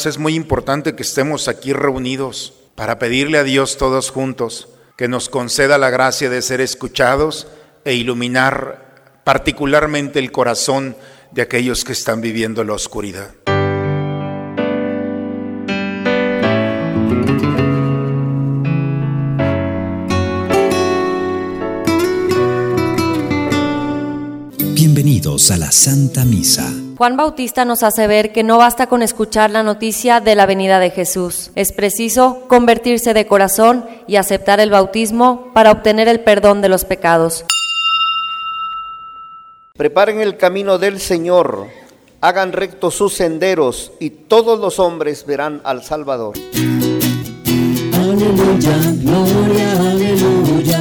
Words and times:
hermanos, 0.00 0.06
es 0.06 0.18
muy 0.18 0.34
importante 0.34 0.94
que 0.94 1.02
estemos 1.02 1.48
aquí 1.48 1.72
reunidos 1.72 2.54
para 2.74 2.98
pedirle 2.98 3.38
a 3.38 3.44
Dios 3.44 3.76
todos 3.76 4.10
juntos 4.10 4.68
que 4.96 5.08
nos 5.08 5.28
conceda 5.28 5.78
la 5.78 5.90
gracia 5.90 6.30
de 6.30 6.42
ser 6.42 6.60
escuchados 6.60 7.46
e 7.84 7.94
iluminar 7.94 9.20
particularmente 9.24 10.18
el 10.18 10.32
corazón 10.32 10.96
de 11.32 11.42
aquellos 11.42 11.84
que 11.84 11.92
están 11.92 12.20
viviendo 12.20 12.64
la 12.64 12.74
oscuridad. 12.74 13.34
Bienvenidos 24.74 25.50
a 25.50 25.56
la 25.56 25.70
Santa 25.70 26.24
Misa. 26.24 26.89
Juan 27.00 27.16
Bautista 27.16 27.64
nos 27.64 27.82
hace 27.82 28.06
ver 28.06 28.30
que 28.30 28.42
no 28.42 28.58
basta 28.58 28.86
con 28.86 29.00
escuchar 29.02 29.50
la 29.50 29.62
noticia 29.62 30.20
de 30.20 30.34
la 30.34 30.44
venida 30.44 30.78
de 30.78 30.90
Jesús. 30.90 31.50
Es 31.54 31.72
preciso 31.72 32.42
convertirse 32.46 33.14
de 33.14 33.26
corazón 33.26 33.86
y 34.06 34.16
aceptar 34.16 34.60
el 34.60 34.68
bautismo 34.68 35.50
para 35.54 35.70
obtener 35.72 36.08
el 36.08 36.20
perdón 36.20 36.60
de 36.60 36.68
los 36.68 36.84
pecados. 36.84 37.46
Preparen 39.78 40.20
el 40.20 40.36
camino 40.36 40.76
del 40.76 41.00
Señor, 41.00 41.68
hagan 42.20 42.52
rectos 42.52 42.96
sus 42.96 43.14
senderos 43.14 43.92
y 43.98 44.10
todos 44.10 44.60
los 44.60 44.78
hombres 44.78 45.24
verán 45.24 45.62
al 45.64 45.82
Salvador. 45.82 46.34
Aleluya, 47.94 48.76
gloria, 49.00 49.72
aleluya, 49.72 50.80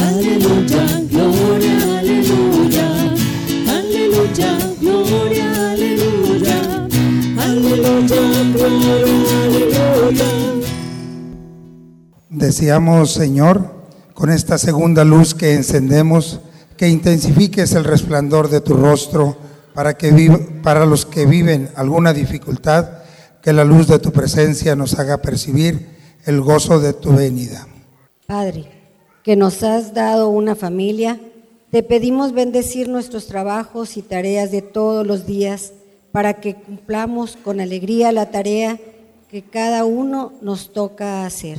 aleluya, 0.00 0.93
Deseamos, 12.30 13.12
Señor, 13.12 13.70
con 14.12 14.30
esta 14.30 14.58
segunda 14.58 15.04
luz 15.04 15.34
que 15.34 15.54
encendemos, 15.54 16.40
que 16.76 16.88
intensifiques 16.88 17.72
el 17.72 17.84
resplandor 17.84 18.48
de 18.48 18.60
tu 18.60 18.74
rostro 18.74 19.36
para, 19.74 19.96
que 19.96 20.58
para 20.62 20.86
los 20.86 21.06
que 21.06 21.26
viven 21.26 21.70
alguna 21.74 22.12
dificultad, 22.12 22.88
que 23.42 23.52
la 23.52 23.64
luz 23.64 23.88
de 23.88 23.98
tu 23.98 24.12
presencia 24.12 24.76
nos 24.76 24.98
haga 24.98 25.18
percibir 25.18 25.88
el 26.26 26.40
gozo 26.40 26.80
de 26.80 26.92
tu 26.92 27.14
venida. 27.14 27.66
Padre, 28.26 28.66
que 29.22 29.36
nos 29.36 29.62
has 29.62 29.94
dado 29.94 30.28
una 30.28 30.54
familia, 30.54 31.20
te 31.70 31.82
pedimos 31.82 32.32
bendecir 32.32 32.88
nuestros 32.88 33.26
trabajos 33.26 33.96
y 33.96 34.02
tareas 34.02 34.50
de 34.50 34.62
todos 34.62 35.06
los 35.06 35.26
días 35.26 35.72
para 36.14 36.34
que 36.34 36.54
cumplamos 36.54 37.36
con 37.36 37.58
alegría 37.58 38.12
la 38.12 38.30
tarea 38.30 38.78
que 39.28 39.42
cada 39.42 39.84
uno 39.84 40.32
nos 40.42 40.72
toca 40.72 41.26
hacer. 41.26 41.58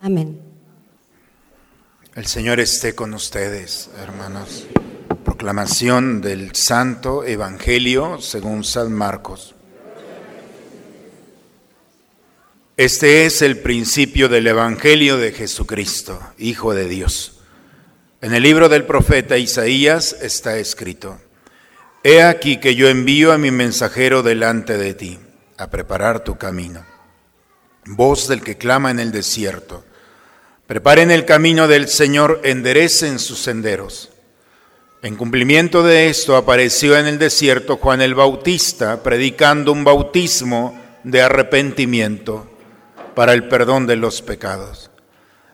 Amén. 0.00 0.40
El 2.16 2.26
Señor 2.26 2.58
esté 2.58 2.96
con 2.96 3.14
ustedes, 3.14 3.88
hermanos. 4.02 4.66
Proclamación 5.24 6.20
del 6.20 6.56
Santo 6.56 7.22
Evangelio 7.22 8.20
según 8.20 8.64
San 8.64 8.92
Marcos. 8.92 9.54
Este 12.76 13.26
es 13.26 13.42
el 13.42 13.60
principio 13.60 14.28
del 14.28 14.48
Evangelio 14.48 15.18
de 15.18 15.30
Jesucristo, 15.30 16.18
Hijo 16.36 16.74
de 16.74 16.88
Dios. 16.88 17.38
En 18.22 18.34
el 18.34 18.42
libro 18.42 18.68
del 18.68 18.86
profeta 18.86 19.38
Isaías 19.38 20.16
está 20.20 20.58
escrito, 20.58 21.20
He 22.04 22.20
aquí 22.20 22.56
que 22.56 22.74
yo 22.74 22.88
envío 22.88 23.30
a 23.30 23.38
mi 23.38 23.52
mensajero 23.52 24.24
delante 24.24 24.76
de 24.76 24.92
ti, 24.94 25.20
a 25.56 25.70
preparar 25.70 26.24
tu 26.24 26.36
camino. 26.36 26.84
Voz 27.84 28.26
del 28.26 28.42
que 28.42 28.58
clama 28.58 28.90
en 28.90 28.98
el 28.98 29.12
desierto. 29.12 29.84
Preparen 30.66 31.12
el 31.12 31.24
camino 31.24 31.68
del 31.68 31.86
Señor, 31.86 32.40
enderecen 32.42 33.20
sus 33.20 33.38
senderos. 33.38 34.10
En 35.02 35.14
cumplimiento 35.14 35.84
de 35.84 36.08
esto 36.08 36.36
apareció 36.36 36.98
en 36.98 37.06
el 37.06 37.20
desierto 37.20 37.76
Juan 37.76 38.00
el 38.00 38.16
Bautista 38.16 39.04
predicando 39.04 39.70
un 39.70 39.84
bautismo 39.84 40.76
de 41.04 41.22
arrepentimiento 41.22 42.50
para 43.14 43.32
el 43.32 43.46
perdón 43.46 43.86
de 43.86 43.94
los 43.94 44.22
pecados. 44.22 44.90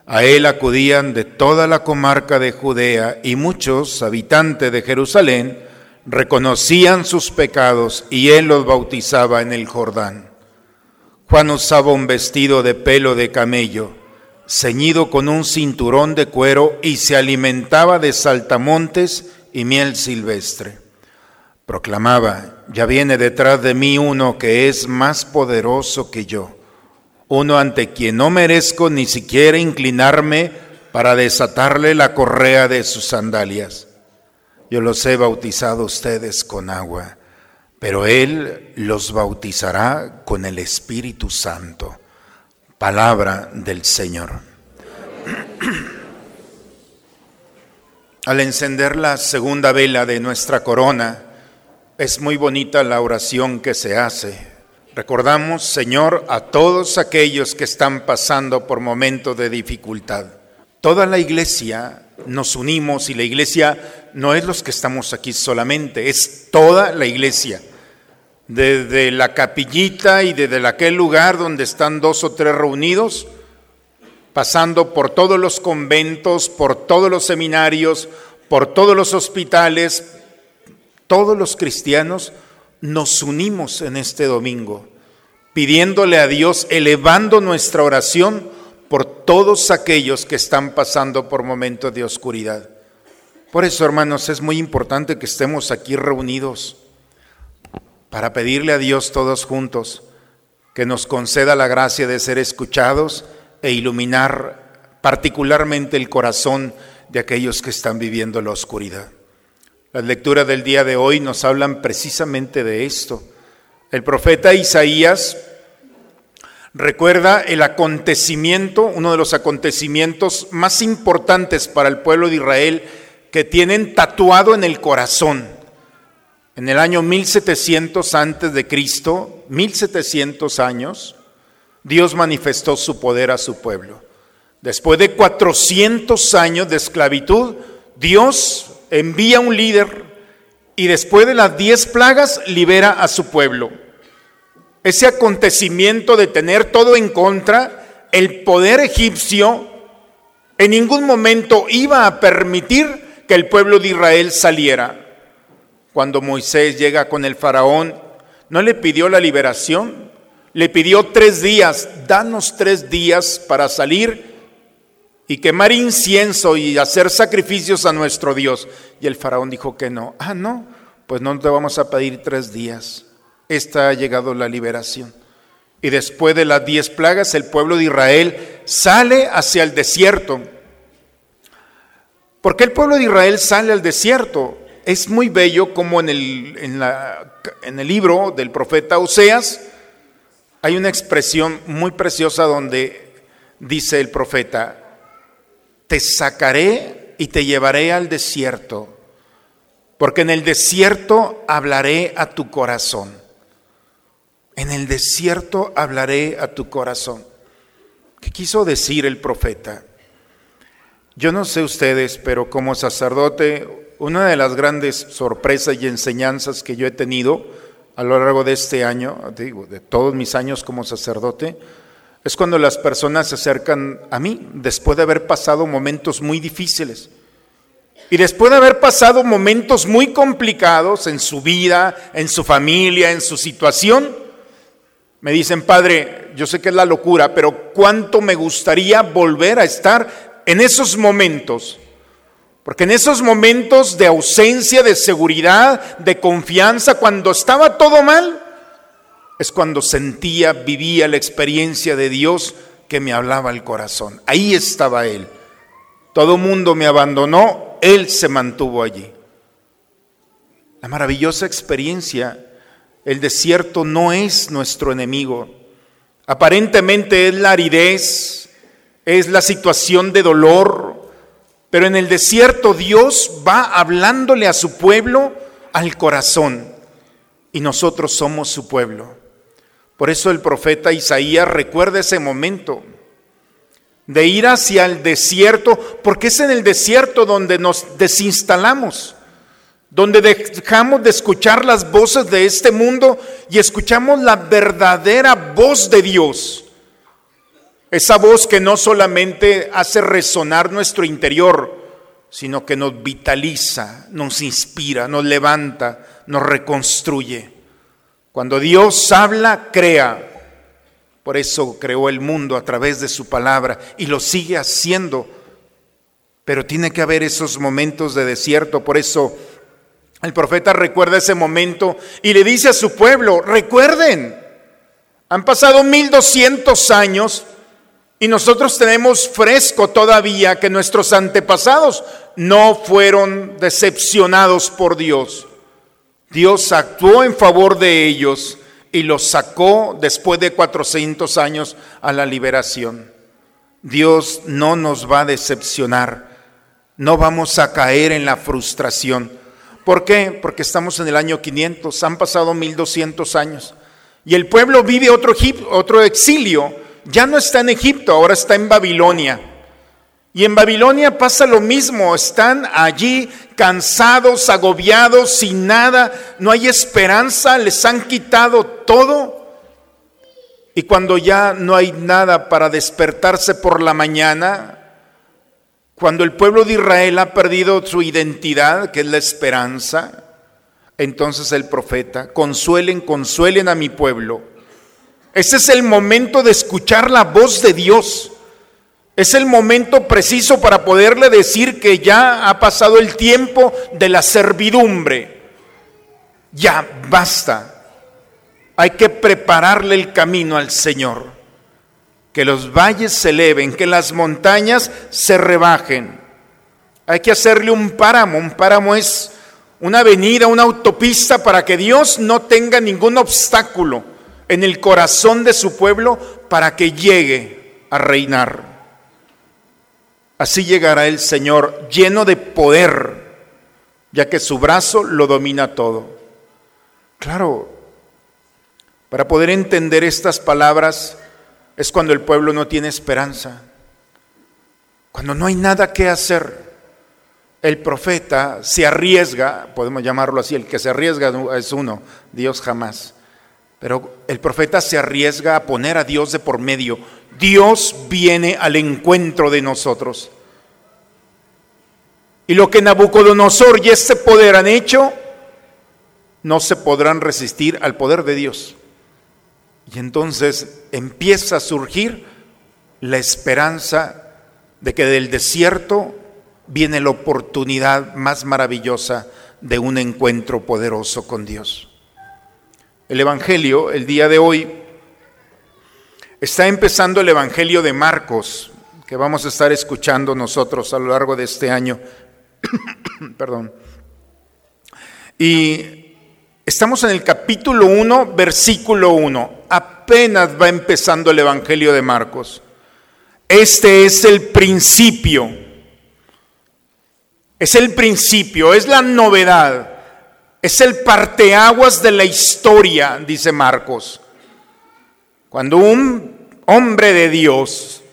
A 0.07 0.23
él 0.23 0.47
acudían 0.47 1.13
de 1.13 1.25
toda 1.25 1.67
la 1.67 1.83
comarca 1.83 2.39
de 2.39 2.51
Judea 2.51 3.19
y 3.23 3.35
muchos 3.35 4.01
habitantes 4.01 4.71
de 4.71 4.81
Jerusalén 4.81 5.68
reconocían 6.05 7.05
sus 7.05 7.31
pecados 7.31 8.05
y 8.09 8.29
él 8.29 8.45
los 8.45 8.65
bautizaba 8.65 9.41
en 9.41 9.53
el 9.53 9.67
Jordán. 9.67 10.29
Juan 11.29 11.51
usaba 11.51 11.91
un 11.91 12.07
vestido 12.07 12.63
de 12.63 12.73
pelo 12.73 13.15
de 13.15 13.31
camello, 13.31 13.91
ceñido 14.47 15.11
con 15.11 15.29
un 15.29 15.45
cinturón 15.45 16.15
de 16.15 16.25
cuero 16.25 16.79
y 16.81 16.97
se 16.97 17.15
alimentaba 17.15 17.99
de 17.99 18.13
saltamontes 18.13 19.31
y 19.53 19.63
miel 19.63 19.95
silvestre. 19.95 20.79
Proclamaba, 21.67 22.63
ya 22.73 22.87
viene 22.87 23.19
detrás 23.19 23.61
de 23.61 23.75
mí 23.75 23.99
uno 23.99 24.39
que 24.39 24.69
es 24.69 24.87
más 24.87 25.23
poderoso 25.23 26.09
que 26.09 26.25
yo, 26.25 26.57
uno 27.27 27.59
ante 27.59 27.93
quien 27.93 28.17
no 28.17 28.31
merezco 28.31 28.89
ni 28.89 29.05
siquiera 29.05 29.59
inclinarme 29.59 30.51
para 30.91 31.15
desatarle 31.15 31.93
la 31.93 32.15
correa 32.15 32.67
de 32.67 32.83
sus 32.83 33.05
sandalias. 33.05 33.88
Yo 34.69 34.81
los 34.81 35.05
he 35.05 35.17
bautizado 35.17 35.81
a 35.81 35.85
ustedes 35.85 36.43
con 36.43 36.69
agua, 36.69 37.17
pero 37.79 38.05
Él 38.05 38.73
los 38.75 39.11
bautizará 39.11 40.21
con 40.25 40.45
el 40.45 40.59
Espíritu 40.59 41.29
Santo. 41.29 41.97
Palabra 42.77 43.49
del 43.51 43.83
Señor. 43.83 44.41
Al 48.25 48.39
encender 48.41 48.95
la 48.95 49.17
segunda 49.17 49.71
vela 49.71 50.05
de 50.05 50.19
nuestra 50.19 50.63
corona, 50.63 51.23
es 51.97 52.21
muy 52.21 52.37
bonita 52.37 52.83
la 52.83 53.01
oración 53.01 53.61
que 53.61 53.73
se 53.73 53.97
hace. 53.97 54.47
Recordamos, 54.93 55.63
Señor, 55.63 56.25
a 56.29 56.41
todos 56.41 56.97
aquellos 56.97 57.55
que 57.55 57.63
están 57.63 58.05
pasando 58.05 58.67
por 58.67 58.81
momentos 58.81 59.35
de 59.35 59.49
dificultad. 59.49 60.27
Toda 60.79 61.05
la 61.05 61.17
iglesia 61.17 62.03
nos 62.25 62.55
unimos 62.55 63.09
y 63.09 63.13
la 63.13 63.23
iglesia 63.23 64.09
no 64.13 64.33
es 64.33 64.43
los 64.45 64.63
que 64.63 64.71
estamos 64.71 65.13
aquí 65.13 65.33
solamente, 65.33 66.09
es 66.09 66.47
toda 66.51 66.91
la 66.91 67.05
iglesia. 67.05 67.61
Desde 68.47 69.11
la 69.11 69.35
capillita 69.35 70.23
y 70.23 70.33
desde 70.33 70.65
aquel 70.65 70.95
lugar 70.95 71.37
donde 71.37 71.63
están 71.63 72.01
dos 72.01 72.23
o 72.23 72.31
tres 72.31 72.55
reunidos, 72.55 73.27
pasando 74.33 74.93
por 74.93 75.11
todos 75.11 75.39
los 75.39 75.59
conventos, 75.59 76.49
por 76.49 76.87
todos 76.87 77.11
los 77.11 77.25
seminarios, 77.25 78.09
por 78.47 78.73
todos 78.73 78.95
los 78.95 79.13
hospitales, 79.13 80.15
todos 81.07 81.37
los 81.37 81.55
cristianos 81.55 82.33
nos 82.81 83.21
unimos 83.23 83.81
en 83.81 83.97
este 83.97 84.25
domingo, 84.25 84.87
pidiéndole 85.53 86.17
a 86.17 86.27
Dios, 86.27 86.67
elevando 86.69 87.41
nuestra 87.41 87.83
oración 87.83 88.49
por 88.89 89.05
todos 89.05 89.71
aquellos 89.71 90.25
que 90.25 90.35
están 90.35 90.71
pasando 90.71 91.29
por 91.29 91.43
momentos 91.43 91.93
de 91.93 92.03
oscuridad. 92.03 92.69
Por 93.51 93.63
eso, 93.63 93.85
hermanos, 93.85 94.29
es 94.29 94.41
muy 94.41 94.57
importante 94.57 95.17
que 95.17 95.25
estemos 95.25 95.71
aquí 95.71 95.95
reunidos 95.95 96.77
para 98.09 98.33
pedirle 98.33 98.73
a 98.73 98.77
Dios 98.79 99.11
todos 99.11 99.45
juntos 99.45 100.03
que 100.73 100.85
nos 100.85 101.05
conceda 101.07 101.55
la 101.55 101.67
gracia 101.67 102.07
de 102.07 102.19
ser 102.19 102.39
escuchados 102.39 103.25
e 103.61 103.71
iluminar 103.71 104.97
particularmente 105.01 105.95
el 105.95 106.09
corazón 106.09 106.73
de 107.09 107.19
aquellos 107.19 107.61
que 107.61 107.69
están 107.69 107.99
viviendo 107.99 108.41
la 108.41 108.51
oscuridad. 108.51 109.09
Las 109.93 110.03
lecturas 110.03 110.47
del 110.47 110.63
día 110.63 110.83
de 110.83 110.95
hoy 110.95 111.19
nos 111.19 111.43
hablan 111.43 111.81
precisamente 111.81 112.63
de 112.63 112.85
esto. 112.85 113.23
El 113.91 114.03
profeta 114.03 114.53
Isaías 114.53 115.37
recuerda 116.73 117.41
el 117.41 117.61
acontecimiento, 117.61 118.83
uno 118.83 119.11
de 119.11 119.17
los 119.17 119.33
acontecimientos 119.33 120.47
más 120.51 120.81
importantes 120.81 121.67
para 121.67 121.89
el 121.89 121.99
pueblo 121.99 122.29
de 122.29 122.35
Israel 122.35 122.83
que 123.31 123.43
tienen 123.43 123.95
tatuado 123.95 124.53
en 124.55 124.63
el 124.63 124.79
corazón. 124.79 125.47
En 126.55 126.67
el 126.67 126.77
año 126.77 127.01
1700 127.01 128.15
antes 128.15 128.53
de 128.53 128.67
Cristo, 128.67 129.45
1700 129.49 130.59
años, 130.59 131.15
Dios 131.83 132.15
manifestó 132.15 132.75
su 132.75 132.99
poder 132.99 133.31
a 133.31 133.37
su 133.37 133.61
pueblo. 133.61 134.03
Después 134.61 134.99
de 134.99 135.11
400 135.11 136.35
años 136.35 136.69
de 136.69 136.75
esclavitud, 136.75 137.55
Dios 137.95 138.71
envía 138.91 139.39
un 139.39 139.55
líder 139.55 140.03
y 140.75 140.87
después 140.87 141.25
de 141.27 141.33
las 141.33 141.57
10 141.57 141.85
plagas 141.87 142.41
libera 142.47 142.91
a 142.91 143.07
su 143.07 143.27
pueblo. 143.27 143.71
Ese 144.89 145.05
acontecimiento 145.05 146.17
de 146.17 146.25
tener 146.25 146.65
todo 146.65 146.95
en 146.95 147.09
contra, 147.09 148.07
el 148.11 148.41
poder 148.41 148.79
egipcio 148.79 149.67
en 150.57 150.71
ningún 150.71 151.03
momento 151.05 151.67
iba 151.69 152.07
a 152.07 152.19
permitir 152.19 153.23
que 153.27 153.35
el 153.35 153.47
pueblo 153.49 153.77
de 153.77 153.89
Israel 153.89 154.31
saliera. 154.31 155.05
Cuando 155.93 156.21
Moisés 156.21 156.79
llega 156.79 157.07
con 157.07 157.23
el 157.23 157.35
faraón, 157.35 158.01
no 158.49 158.63
le 158.63 158.73
pidió 158.73 159.09
la 159.09 159.19
liberación, 159.19 160.11
le 160.53 160.69
pidió 160.69 161.05
tres 161.05 161.43
días, 161.43 161.87
danos 162.07 162.57
tres 162.57 162.89
días 162.89 163.39
para 163.47 163.69
salir 163.69 164.37
y 165.27 165.37
quemar 165.37 165.71
incienso 165.71 166.57
y 166.57 166.79
hacer 166.79 167.11
sacrificios 167.11 167.85
a 167.85 167.93
nuestro 167.93 168.33
Dios. 168.33 168.67
Y 168.99 169.05
el 169.05 169.15
faraón 169.15 169.51
dijo 169.51 169.77
que 169.77 169.91
no. 169.91 170.15
Ah, 170.17 170.33
no, 170.33 170.65
pues 171.05 171.21
no 171.21 171.37
te 171.37 171.47
vamos 171.47 171.77
a 171.77 171.91
pedir 171.91 172.23
tres 172.23 172.51
días. 172.51 173.05
Esta 173.49 173.89
ha 173.89 173.93
llegado 173.93 174.33
la 174.33 174.47
liberación. 174.47 175.13
Y 175.81 175.89
después 175.89 176.35
de 176.35 176.45
las 176.45 176.65
diez 176.65 176.89
plagas, 176.89 177.33
el 177.35 177.45
pueblo 177.45 177.77
de 177.77 177.85
Israel 177.85 178.59
sale 178.65 179.27
hacia 179.27 179.63
el 179.63 179.73
desierto. 179.73 180.39
¿Por 182.41 182.55
qué 182.55 182.65
el 182.65 182.71
pueblo 182.71 182.95
de 182.95 183.03
Israel 183.03 183.39
sale 183.39 183.73
al 183.73 183.81
desierto? 183.81 184.57
Es 184.85 185.09
muy 185.09 185.29
bello 185.29 185.73
como 185.73 185.99
en 185.99 186.09
el, 186.09 186.57
en 186.59 186.79
la- 186.79 187.33
en 187.63 187.79
el 187.79 187.87
libro 187.87 188.31
del 188.35 188.51
profeta 188.51 188.97
Oseas 188.99 189.61
hay 190.61 190.75
una 190.77 190.89
expresión 190.89 191.59
muy 191.67 191.91
preciosa 191.91 192.43
donde 192.43 193.13
dice 193.59 193.99
el 193.99 194.09
profeta, 194.09 194.77
te 195.87 195.99
sacaré 195.99 197.15
y 197.17 197.27
te 197.27 197.45
llevaré 197.45 197.93
al 197.93 198.09
desierto, 198.09 198.89
porque 199.97 200.21
en 200.21 200.29
el 200.29 200.43
desierto 200.43 201.43
hablaré 201.47 202.13
a 202.17 202.29
tu 202.29 202.51
corazón. 202.51 203.13
En 204.59 204.71
el 204.71 204.89
desierto 204.89 205.71
hablaré 205.73 206.37
a 206.37 206.53
tu 206.53 206.69
corazón. 206.69 207.23
¿Qué 208.19 208.29
quiso 208.29 208.65
decir 208.65 209.05
el 209.05 209.17
profeta? 209.17 209.85
Yo 211.15 211.31
no 211.31 211.45
sé 211.45 211.63
ustedes, 211.63 212.17
pero 212.17 212.49
como 212.49 212.75
sacerdote, 212.75 213.93
una 213.99 214.27
de 214.27 214.35
las 214.35 214.55
grandes 214.55 214.97
sorpresas 214.97 215.77
y 215.81 215.87
enseñanzas 215.87 216.61
que 216.61 216.75
yo 216.75 216.85
he 216.85 216.91
tenido 216.91 217.45
a 217.95 218.03
lo 218.03 218.19
largo 218.19 218.43
de 218.43 218.51
este 218.51 218.83
año, 218.83 219.31
digo, 219.33 219.65
de 219.65 219.79
todos 219.79 220.13
mis 220.13 220.35
años 220.35 220.65
como 220.65 220.83
sacerdote, 220.83 221.57
es 222.25 222.35
cuando 222.35 222.59
las 222.59 222.77
personas 222.77 223.29
se 223.29 223.35
acercan 223.35 224.01
a 224.11 224.19
mí 224.19 224.45
después 224.55 224.97
de 224.97 225.03
haber 225.03 225.25
pasado 225.25 225.67
momentos 225.67 226.21
muy 226.21 226.41
difíciles. 226.41 227.09
Y 228.09 228.17
después 228.17 228.51
de 228.51 228.57
haber 228.57 228.81
pasado 228.81 229.23
momentos 229.23 229.85
muy 229.85 230.11
complicados 230.11 231.07
en 231.07 231.19
su 231.19 231.41
vida, 231.41 232.11
en 232.13 232.27
su 232.27 232.43
familia, 232.43 233.11
en 233.11 233.21
su 233.21 233.37
situación, 233.37 234.27
me 235.21 235.31
dicen, 235.31 235.63
Padre, 235.63 236.31
yo 236.35 236.47
sé 236.47 236.61
que 236.61 236.69
es 236.69 236.75
la 236.75 236.85
locura, 236.85 237.33
pero 237.33 237.73
cuánto 237.73 238.21
me 238.21 238.35
gustaría 238.35 239.01
volver 239.01 239.59
a 239.59 239.65
estar 239.65 240.41
en 240.45 240.61
esos 240.61 240.97
momentos. 240.97 241.79
Porque 242.63 242.83
en 242.83 242.91
esos 242.91 243.21
momentos 243.21 243.97
de 243.97 244.07
ausencia, 244.07 244.83
de 244.83 244.95
seguridad, 244.95 245.97
de 245.97 246.19
confianza, 246.19 246.95
cuando 246.95 247.31
estaba 247.31 247.77
todo 247.77 248.03
mal, 248.03 248.45
es 249.39 249.51
cuando 249.51 249.81
sentía, 249.81 250.53
vivía 250.53 251.07
la 251.07 251.17
experiencia 251.17 251.95
de 251.95 252.09
Dios 252.09 252.55
que 252.87 252.99
me 252.99 253.13
hablaba 253.13 253.49
al 253.49 253.63
corazón. 253.63 254.21
Ahí 254.25 254.53
estaba 254.53 255.07
Él. 255.07 255.27
Todo 256.13 256.37
mundo 256.37 256.75
me 256.75 256.87
abandonó, 256.87 257.77
Él 257.81 258.09
se 258.09 258.27
mantuvo 258.27 258.83
allí. 258.83 259.11
La 260.81 260.87
maravillosa 260.89 261.45
experiencia, 261.45 262.48
el 263.09 263.19
desierto 263.19 263.85
no 263.85 264.13
es 264.13 264.51
nuestro 264.51 264.91
enemigo. 264.91 265.49
Aparentemente 266.27 267.27
es 267.27 267.33
la 267.33 267.49
aridez, 267.49 268.51
es 269.03 269.27
la 269.29 269.41
situación 269.41 270.13
de 270.13 270.21
dolor, 270.21 271.11
pero 271.71 271.87
en 271.87 271.95
el 271.95 272.07
desierto 272.07 272.75
Dios 272.75 273.41
va 273.47 273.63
hablándole 273.63 274.47
a 274.47 274.53
su 274.53 274.77
pueblo 274.77 275.33
al 275.73 275.97
corazón 275.97 276.71
y 277.51 277.61
nosotros 277.61 278.11
somos 278.11 278.47
su 278.49 278.67
pueblo. 278.67 279.17
Por 279.97 280.11
eso 280.11 280.29
el 280.29 280.39
profeta 280.39 280.93
Isaías 280.93 281.47
recuerda 281.47 282.01
ese 282.01 282.19
momento 282.19 282.83
de 284.05 284.27
ir 284.27 284.45
hacia 284.45 284.85
el 284.85 285.01
desierto, 285.01 285.79
porque 286.03 286.27
es 286.27 286.39
en 286.41 286.51
el 286.51 286.63
desierto 286.63 287.25
donde 287.25 287.57
nos 287.57 287.97
desinstalamos, 287.97 289.15
donde 289.91 290.21
dejamos 290.21 291.01
de 291.03 291.09
escuchar 291.09 291.65
las 291.65 291.91
voces 291.91 292.29
de 292.29 292.45
este 292.45 292.71
mundo 292.71 293.17
y 293.49 293.57
escuchamos 293.57 294.19
la 294.19 294.35
verdadera 294.35 295.35
voz 295.35 295.89
de 295.89 296.01
Dios. 296.01 296.65
Esa 297.89 298.17
voz 298.17 298.45
que 298.45 298.59
no 298.59 298.77
solamente 298.77 299.71
hace 299.73 300.01
resonar 300.01 300.71
nuestro 300.71 301.03
interior, 301.03 301.75
sino 302.29 302.63
que 302.65 302.75
nos 302.75 303.01
vitaliza, 303.01 304.07
nos 304.11 304.43
inspira, 304.43 305.07
nos 305.07 305.25
levanta, 305.25 306.05
nos 306.27 306.43
reconstruye. 306.43 307.51
Cuando 308.31 308.59
Dios 308.59 309.11
habla, 309.11 309.69
crea. 309.71 310.27
Por 311.23 311.35
eso 311.37 311.79
creó 311.79 312.09
el 312.09 312.19
mundo 312.21 312.55
a 312.55 312.63
través 312.63 312.99
de 312.99 313.07
su 313.07 313.27
palabra 313.27 313.79
y 313.97 314.05
lo 314.05 314.19
sigue 314.19 314.57
haciendo. 314.57 315.27
Pero 316.45 316.65
tiene 316.67 316.91
que 316.91 317.01
haber 317.01 317.23
esos 317.23 317.57
momentos 317.59 318.13
de 318.13 318.25
desierto. 318.25 318.83
Por 318.83 318.97
eso 318.97 319.35
el 320.21 320.33
profeta 320.33 320.73
recuerda 320.73 321.17
ese 321.17 321.35
momento 321.35 321.97
y 322.21 322.33
le 322.33 322.43
dice 322.43 322.69
a 322.69 322.73
su 322.73 322.95
pueblo, 322.95 323.41
recuerden, 323.41 324.37
han 325.29 325.45
pasado 325.45 325.83
1200 325.83 326.91
años 326.91 327.45
y 328.19 328.27
nosotros 328.27 328.77
tenemos 328.77 329.29
fresco 329.29 329.89
todavía 329.89 330.59
que 330.59 330.69
nuestros 330.69 331.13
antepasados 331.13 332.03
no 332.35 332.75
fueron 332.75 333.57
decepcionados 333.59 334.69
por 334.69 334.97
Dios. 334.97 335.47
Dios 336.29 336.71
actuó 336.73 337.23
en 337.23 337.35
favor 337.35 337.79
de 337.79 338.05
ellos 338.05 338.57
y 338.91 339.03
los 339.03 339.23
sacó 339.23 339.97
después 339.99 340.39
de 340.39 340.51
400 340.51 341.37
años 341.37 341.77
a 342.01 342.11
la 342.11 342.25
liberación. 342.25 343.13
Dios 343.81 344.41
no 344.45 344.75
nos 344.75 345.09
va 345.09 345.21
a 345.21 345.25
decepcionar, 345.25 346.27
no 346.97 347.17
vamos 347.17 347.57
a 347.57 347.71
caer 347.71 348.11
en 348.11 348.25
la 348.25 348.35
frustración. 348.35 349.38
¿Por 349.83 350.05
qué? 350.05 350.37
Porque 350.41 350.61
estamos 350.61 350.99
en 350.99 351.07
el 351.07 351.15
año 351.15 351.41
500, 351.41 352.03
han 352.03 352.17
pasado 352.17 352.53
1200 352.53 353.35
años 353.35 353.73
y 354.25 354.35
el 354.35 354.47
pueblo 354.47 354.83
vive 354.83 355.09
otro, 355.09 355.33
otro 355.71 356.03
exilio, 356.03 356.75
ya 357.05 357.25
no 357.25 357.37
está 357.37 357.61
en 357.61 357.69
Egipto, 357.69 358.11
ahora 358.11 358.33
está 358.33 358.55
en 358.55 358.69
Babilonia. 358.69 359.39
Y 360.33 360.45
en 360.45 360.53
Babilonia 360.53 361.17
pasa 361.17 361.47
lo 361.47 361.59
mismo, 361.59 362.13
están 362.13 362.69
allí 362.71 363.27
cansados, 363.55 364.49
agobiados, 364.49 365.31
sin 365.31 365.65
nada, 365.65 366.13
no 366.37 366.51
hay 366.51 366.67
esperanza, 366.67 367.57
les 367.57 367.83
han 367.85 368.07
quitado 368.07 368.63
todo. 368.65 369.47
Y 370.75 370.83
cuando 370.83 371.17
ya 371.17 371.55
no 371.57 371.75
hay 371.75 371.91
nada 371.91 372.47
para 372.47 372.69
despertarse 372.69 373.55
por 373.55 373.81
la 373.81 373.93
mañana, 373.95 374.78
cuando 375.99 376.23
el 376.23 376.33
pueblo 376.33 376.63
de 376.63 376.73
Israel 376.73 377.19
ha 377.19 377.33
perdido 377.33 377.85
su 377.85 378.01
identidad, 378.01 378.91
que 378.91 379.01
es 379.01 379.05
la 379.05 379.17
esperanza, 379.17 380.23
entonces 380.97 381.51
el 381.51 381.65
profeta, 381.65 382.31
consuelen, 382.31 383.01
consuelen 383.01 383.67
a 383.67 383.75
mi 383.75 383.89
pueblo. 383.89 384.41
Ese 385.33 385.57
es 385.57 385.69
el 385.69 385.83
momento 385.83 386.41
de 386.41 386.51
escuchar 386.51 387.11
la 387.11 387.25
voz 387.25 387.61
de 387.61 387.73
Dios. 387.73 388.31
Es 389.15 389.33
el 389.33 389.45
momento 389.45 390.07
preciso 390.07 390.61
para 390.61 390.85
poderle 390.85 391.29
decir 391.29 391.79
que 391.79 391.99
ya 391.99 392.49
ha 392.49 392.59
pasado 392.59 392.97
el 392.97 393.15
tiempo 393.15 393.73
de 393.93 394.09
la 394.09 394.21
servidumbre. 394.21 395.41
Ya 396.53 396.87
basta. 397.09 397.83
Hay 398.77 398.91
que 398.91 399.09
prepararle 399.09 399.95
el 399.95 400.13
camino 400.13 400.55
al 400.55 400.71
Señor. 400.71 401.38
Que 402.39 402.45
los 402.45 402.71
valles 402.71 403.11
se 403.11 403.31
eleven, 403.31 403.73
que 403.73 403.85
las 403.85 404.13
montañas 404.13 404.89
se 405.09 405.37
rebajen. 405.37 406.17
Hay 407.05 407.19
que 407.19 407.33
hacerle 407.33 407.69
un 407.69 407.89
páramo. 407.89 408.37
Un 408.37 408.51
páramo 408.51 408.95
es 408.95 409.31
una 409.81 409.99
avenida, 409.99 410.47
una 410.47 410.63
autopista 410.63 411.43
para 411.43 411.65
que 411.65 411.75
Dios 411.75 412.17
no 412.17 412.43
tenga 412.43 412.79
ningún 412.79 413.17
obstáculo 413.17 414.05
en 414.47 414.63
el 414.63 414.79
corazón 414.79 415.43
de 415.43 415.51
su 415.51 415.75
pueblo 415.75 416.17
para 416.47 416.77
que 416.77 416.93
llegue 416.93 417.83
a 417.89 417.97
reinar. 417.97 418.63
Así 420.37 420.63
llegará 420.63 421.07
el 421.07 421.19
Señor 421.19 421.89
lleno 421.89 422.23
de 422.23 422.37
poder, 422.37 423.35
ya 424.13 424.29
que 424.29 424.39
su 424.39 424.59
brazo 424.59 425.03
lo 425.03 425.27
domina 425.27 425.75
todo. 425.75 426.07
Claro, 427.17 427.67
para 429.09 429.27
poder 429.27 429.49
entender 429.49 430.05
estas 430.05 430.39
palabras 430.39 431.17
es 431.79 431.93
cuando 431.93 432.11
el 432.11 432.19
pueblo 432.19 432.51
no 432.51 432.67
tiene 432.67 432.89
esperanza, 432.89 433.61
cuando 435.13 435.33
no 435.33 435.45
hay 435.45 435.55
nada 435.55 435.93
que 435.93 436.09
hacer. 436.09 436.67
El 437.61 437.77
profeta 437.77 438.61
se 438.63 438.85
arriesga, 438.85 439.69
podemos 439.75 440.03
llamarlo 440.03 440.41
así, 440.41 440.55
el 440.55 440.65
que 440.65 440.77
se 440.77 440.89
arriesga 440.89 441.31
es 441.57 441.71
uno, 441.71 442.01
Dios 442.33 442.61
jamás. 442.61 443.13
Pero 443.79 444.17
el 444.27 444.41
profeta 444.41 444.81
se 444.81 444.97
arriesga 444.97 445.55
a 445.55 445.63
poner 445.63 445.97
a 445.97 446.03
Dios 446.03 446.33
de 446.33 446.39
por 446.39 446.59
medio. 446.59 446.99
Dios 447.39 447.95
viene 448.09 448.57
al 448.59 448.75
encuentro 448.75 449.49
de 449.49 449.61
nosotros. 449.61 450.31
Y 452.45 452.55
lo 452.55 452.69
que 452.69 452.81
Nabucodonosor 452.81 453.79
y 453.85 453.87
este 453.87 454.17
poder 454.17 454.57
han 454.57 454.67
hecho, 454.67 455.13
no 456.43 456.59
se 456.59 456.75
podrán 456.75 457.21
resistir 457.21 457.79
al 457.81 457.95
poder 457.95 458.25
de 458.25 458.35
Dios. 458.35 458.75
Y 459.91 459.99
entonces 459.99 460.83
empieza 460.91 461.57
a 461.57 461.59
surgir 461.59 462.25
la 463.01 463.17
esperanza 463.17 464.33
de 464.81 464.93
que 464.93 465.05
del 465.05 465.31
desierto 465.31 466.15
viene 466.67 466.99
la 466.99 467.09
oportunidad 467.09 468.13
más 468.13 468.45
maravillosa 468.45 469.27
de 469.61 469.79
un 469.79 469.97
encuentro 469.97 470.65
poderoso 470.65 471.27
con 471.27 471.45
Dios. 471.45 471.89
El 473.07 473.19
Evangelio, 473.19 473.91
el 473.91 474.05
día 474.05 474.27
de 474.27 474.37
hoy, 474.37 474.67
está 476.39 476.67
empezando 476.67 477.21
el 477.21 477.29
Evangelio 477.29 477.81
de 477.81 477.93
Marcos, 477.93 478.71
que 479.07 479.15
vamos 479.15 479.45
a 479.45 479.47
estar 479.47 479.71
escuchando 479.71 480.35
nosotros 480.35 480.93
a 480.93 480.99
lo 480.99 481.07
largo 481.07 481.35
de 481.35 481.45
este 481.45 481.71
año. 481.71 481.99
Perdón. 483.37 483.73
Y 485.39 485.98
estamos 486.69 487.03
en 487.03 487.09
el 487.09 487.23
capítulo 487.23 487.87
1, 487.87 488.33
versículo 488.35 489.13
1. 489.13 489.53
Apenas 489.69 490.49
va 490.61 490.69
empezando 490.69 491.31
el 491.31 491.39
Evangelio 491.39 491.91
de 491.91 492.03
Marcos. 492.03 492.61
Este 493.47 494.05
es 494.05 494.23
el 494.23 494.49
principio. 494.49 495.49
Es 497.57 497.73
el 497.73 497.95
principio, 497.95 498.75
es 498.75 498.87
la 498.87 499.01
novedad. 499.01 499.89
Es 500.61 500.79
el 500.81 500.99
parteaguas 500.99 502.03
de 502.03 502.11
la 502.11 502.23
historia, 502.23 503.19
dice 503.25 503.51
Marcos. 503.51 504.21
Cuando 505.49 505.77
un 505.77 506.49
hombre 506.67 507.13
de 507.13 507.29
Dios 507.29 508.03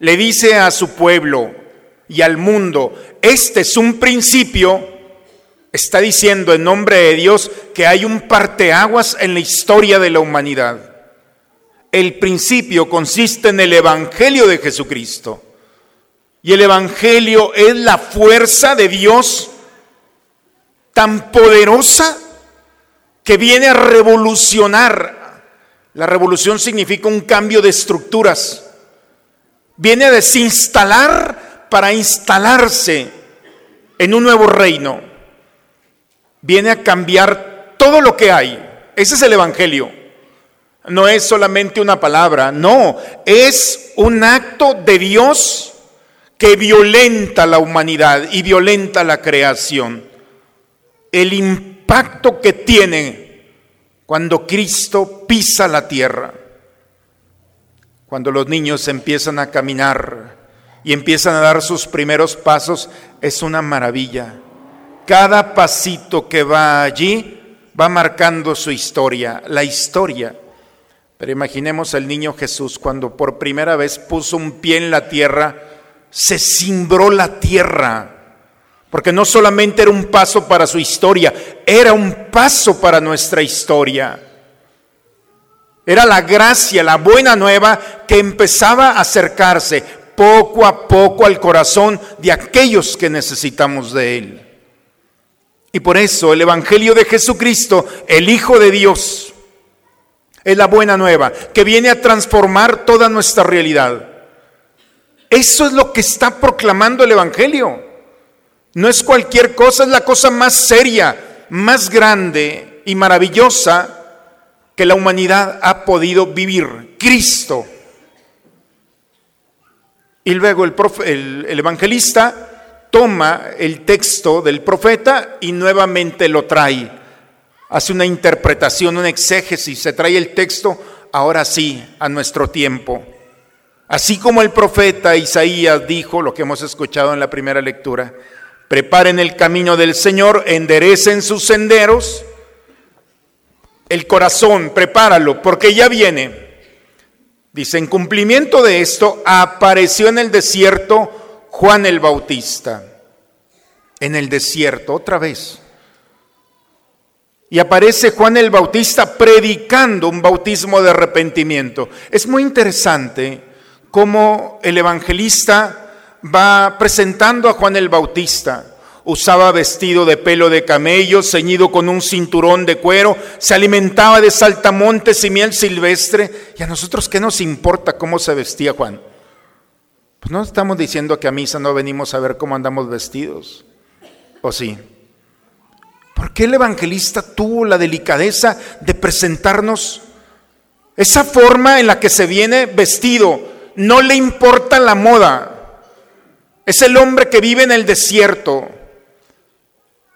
le 0.00 0.18
dice 0.18 0.56
a 0.56 0.70
su 0.70 0.90
pueblo 0.90 1.50
y 2.08 2.20
al 2.20 2.36
mundo, 2.36 2.94
este 3.22 3.60
es 3.60 3.78
un 3.78 3.98
principio, 3.98 4.91
está 5.72 6.00
diciendo 6.00 6.52
en 6.52 6.64
nombre 6.64 6.96
de 6.96 7.14
Dios 7.14 7.50
que 7.74 7.86
hay 7.86 8.04
un 8.04 8.28
parteaguas 8.28 9.16
en 9.18 9.34
la 9.34 9.40
historia 9.40 9.98
de 9.98 10.10
la 10.10 10.20
humanidad. 10.20 10.92
El 11.90 12.18
principio 12.18 12.88
consiste 12.88 13.48
en 13.48 13.60
el 13.60 13.72
Evangelio 13.72 14.46
de 14.46 14.58
Jesucristo. 14.58 15.42
Y 16.42 16.52
el 16.52 16.62
Evangelio 16.62 17.54
es 17.54 17.74
la 17.76 17.98
fuerza 17.98 18.74
de 18.74 18.88
Dios 18.88 19.50
tan 20.92 21.30
poderosa 21.30 22.18
que 23.22 23.36
viene 23.36 23.68
a 23.68 23.74
revolucionar. 23.74 25.42
La 25.94 26.06
revolución 26.06 26.58
significa 26.58 27.08
un 27.08 27.20
cambio 27.20 27.62
de 27.62 27.68
estructuras. 27.68 28.70
Viene 29.76 30.06
a 30.06 30.10
desinstalar 30.10 31.68
para 31.70 31.92
instalarse 31.92 33.10
en 33.98 34.14
un 34.14 34.24
nuevo 34.24 34.46
reino. 34.46 35.11
Viene 36.42 36.70
a 36.70 36.82
cambiar 36.82 37.74
todo 37.78 38.00
lo 38.00 38.16
que 38.16 38.30
hay. 38.30 38.62
Ese 38.94 39.14
es 39.14 39.22
el 39.22 39.32
Evangelio. 39.32 39.90
No 40.88 41.08
es 41.08 41.22
solamente 41.22 41.80
una 41.80 42.00
palabra, 42.00 42.50
no, 42.50 42.96
es 43.24 43.92
un 43.96 44.24
acto 44.24 44.74
de 44.74 44.98
Dios 44.98 45.74
que 46.36 46.56
violenta 46.56 47.46
la 47.46 47.58
humanidad 47.58 48.28
y 48.32 48.42
violenta 48.42 49.04
la 49.04 49.22
creación. 49.22 50.02
El 51.12 51.32
impacto 51.32 52.40
que 52.40 52.52
tiene 52.52 53.52
cuando 54.06 54.44
Cristo 54.44 55.24
pisa 55.28 55.68
la 55.68 55.86
tierra, 55.86 56.34
cuando 58.06 58.32
los 58.32 58.48
niños 58.48 58.88
empiezan 58.88 59.38
a 59.38 59.50
caminar 59.50 60.36
y 60.82 60.92
empiezan 60.92 61.36
a 61.36 61.40
dar 61.40 61.62
sus 61.62 61.86
primeros 61.86 62.36
pasos, 62.36 62.90
es 63.20 63.42
una 63.42 63.62
maravilla. 63.62 64.41
Cada 65.06 65.54
pasito 65.54 66.28
que 66.28 66.42
va 66.42 66.82
allí 66.84 67.42
va 67.78 67.88
marcando 67.88 68.54
su 68.54 68.70
historia, 68.70 69.42
la 69.46 69.64
historia. 69.64 70.34
Pero 71.18 71.32
imaginemos 71.32 71.94
al 71.94 72.06
niño 72.06 72.34
Jesús 72.34 72.78
cuando 72.78 73.16
por 73.16 73.38
primera 73.38 73.76
vez 73.76 73.98
puso 73.98 74.36
un 74.36 74.60
pie 74.60 74.76
en 74.78 74.90
la 74.90 75.08
tierra, 75.08 75.56
se 76.10 76.38
cimbró 76.38 77.10
la 77.10 77.40
tierra, 77.40 78.10
porque 78.90 79.12
no 79.12 79.24
solamente 79.24 79.82
era 79.82 79.90
un 79.90 80.06
paso 80.06 80.46
para 80.46 80.66
su 80.66 80.78
historia, 80.78 81.32
era 81.64 81.92
un 81.92 82.26
paso 82.30 82.80
para 82.80 83.00
nuestra 83.00 83.40
historia. 83.40 84.20
Era 85.86 86.04
la 86.04 86.20
gracia, 86.20 86.82
la 86.82 86.96
buena 86.96 87.34
nueva 87.34 87.78
que 88.06 88.18
empezaba 88.18 88.90
a 88.90 89.00
acercarse 89.00 89.82
poco 90.14 90.66
a 90.66 90.86
poco 90.86 91.24
al 91.24 91.40
corazón 91.40 92.00
de 92.18 92.30
aquellos 92.30 92.96
que 92.96 93.10
necesitamos 93.10 93.92
de 93.92 94.18
Él. 94.18 94.51
Y 95.72 95.80
por 95.80 95.96
eso 95.96 96.34
el 96.34 96.42
Evangelio 96.42 96.94
de 96.94 97.06
Jesucristo, 97.06 97.86
el 98.06 98.28
Hijo 98.28 98.58
de 98.58 98.70
Dios, 98.70 99.32
es 100.44 100.56
la 100.56 100.66
buena 100.66 100.98
nueva 100.98 101.32
que 101.32 101.64
viene 101.64 101.88
a 101.88 102.00
transformar 102.00 102.84
toda 102.84 103.08
nuestra 103.08 103.42
realidad. 103.42 104.06
Eso 105.30 105.66
es 105.66 105.72
lo 105.72 105.92
que 105.92 106.02
está 106.02 106.38
proclamando 106.38 107.04
el 107.04 107.12
Evangelio. 107.12 107.82
No 108.74 108.88
es 108.88 109.02
cualquier 109.02 109.54
cosa, 109.54 109.84
es 109.84 109.88
la 109.88 110.04
cosa 110.04 110.30
más 110.30 110.54
seria, 110.54 111.46
más 111.48 111.88
grande 111.88 112.82
y 112.84 112.94
maravillosa 112.94 113.98
que 114.76 114.84
la 114.84 114.94
humanidad 114.94 115.58
ha 115.62 115.86
podido 115.86 116.26
vivir. 116.26 116.96
Cristo. 116.98 117.64
Y 120.24 120.34
luego 120.34 120.64
el, 120.64 120.74
el, 121.04 121.46
el 121.48 121.58
evangelista 121.58 122.51
toma 122.92 123.46
el 123.58 123.86
texto 123.86 124.42
del 124.42 124.60
profeta 124.60 125.38
y 125.40 125.50
nuevamente 125.50 126.28
lo 126.28 126.44
trae. 126.44 126.90
Hace 127.70 127.92
una 127.94 128.04
interpretación, 128.04 128.98
un 128.98 129.06
exégesis, 129.06 129.80
se 129.80 129.94
trae 129.94 130.16
el 130.18 130.34
texto 130.34 131.08
ahora 131.10 131.42
sí 131.46 131.82
a 131.98 132.10
nuestro 132.10 132.50
tiempo. 132.50 133.02
Así 133.88 134.18
como 134.18 134.42
el 134.42 134.50
profeta 134.50 135.16
Isaías 135.16 135.86
dijo, 135.88 136.20
lo 136.20 136.34
que 136.34 136.42
hemos 136.42 136.60
escuchado 136.60 137.14
en 137.14 137.20
la 137.20 137.30
primera 137.30 137.62
lectura, 137.62 138.12
preparen 138.68 139.18
el 139.18 139.36
camino 139.36 139.78
del 139.78 139.94
Señor, 139.94 140.44
enderecen 140.46 141.22
sus 141.22 141.46
senderos, 141.46 142.26
el 143.88 144.06
corazón, 144.06 144.72
prepáralo, 144.74 145.40
porque 145.40 145.72
ya 145.72 145.88
viene. 145.88 146.52
Dice, 147.52 147.78
en 147.78 147.86
cumplimiento 147.86 148.62
de 148.62 148.82
esto, 148.82 149.22
apareció 149.24 150.08
en 150.08 150.18
el 150.18 150.30
desierto 150.30 151.21
Juan 151.62 151.86
el 151.86 152.00
Bautista. 152.00 152.82
En 154.00 154.16
el 154.16 154.28
desierto, 154.28 154.94
otra 154.94 155.18
vez. 155.18 155.60
Y 157.50 157.60
aparece 157.60 158.10
Juan 158.10 158.36
el 158.36 158.50
Bautista 158.50 159.16
predicando 159.16 160.08
un 160.08 160.20
bautismo 160.20 160.82
de 160.82 160.90
arrepentimiento. 160.90 161.88
Es 162.10 162.26
muy 162.26 162.42
interesante 162.42 163.44
cómo 163.92 164.58
el 164.64 164.76
evangelista 164.76 165.92
va 166.34 166.74
presentando 166.80 167.48
a 167.48 167.52
Juan 167.52 167.76
el 167.76 167.88
Bautista. 167.88 168.66
Usaba 169.04 169.52
vestido 169.52 170.04
de 170.04 170.16
pelo 170.16 170.50
de 170.50 170.64
camello, 170.64 171.22
ceñido 171.22 171.70
con 171.70 171.88
un 171.88 172.02
cinturón 172.02 172.66
de 172.66 172.78
cuero, 172.78 173.16
se 173.38 173.54
alimentaba 173.54 174.20
de 174.20 174.32
saltamontes 174.32 175.22
y 175.22 175.30
miel 175.30 175.52
silvestre. 175.52 176.54
¿Y 176.58 176.62
a 176.64 176.66
nosotros 176.66 177.08
qué 177.08 177.20
nos 177.20 177.40
importa 177.40 177.92
cómo 177.92 178.18
se 178.18 178.34
vestía 178.34 178.72
Juan? 178.72 179.11
Pues 180.22 180.30
no 180.30 180.40
estamos 180.40 180.78
diciendo 180.78 181.18
que 181.18 181.26
a 181.26 181.32
misa 181.32 181.58
no 181.58 181.74
venimos 181.74 182.14
a 182.14 182.20
ver 182.20 182.36
cómo 182.36 182.54
andamos 182.54 182.88
vestidos. 182.88 183.64
¿O 184.40 184.52
sí? 184.52 184.78
¿Por 186.14 186.32
qué 186.32 186.44
el 186.44 186.54
evangelista 186.54 187.22
tuvo 187.22 187.64
la 187.64 187.76
delicadeza 187.76 188.56
de 188.82 188.94
presentarnos 188.94 190.00
esa 190.96 191.24
forma 191.24 191.80
en 191.80 191.88
la 191.88 191.98
que 191.98 192.08
se 192.08 192.26
viene 192.26 192.66
vestido? 192.66 193.40
No 193.74 194.00
le 194.00 194.14
importa 194.14 194.78
la 194.78 194.94
moda. 194.94 195.80
Es 196.66 196.82
el 196.82 196.96
hombre 196.98 197.28
que 197.28 197.40
vive 197.40 197.64
en 197.64 197.72
el 197.72 197.84
desierto. 197.84 198.68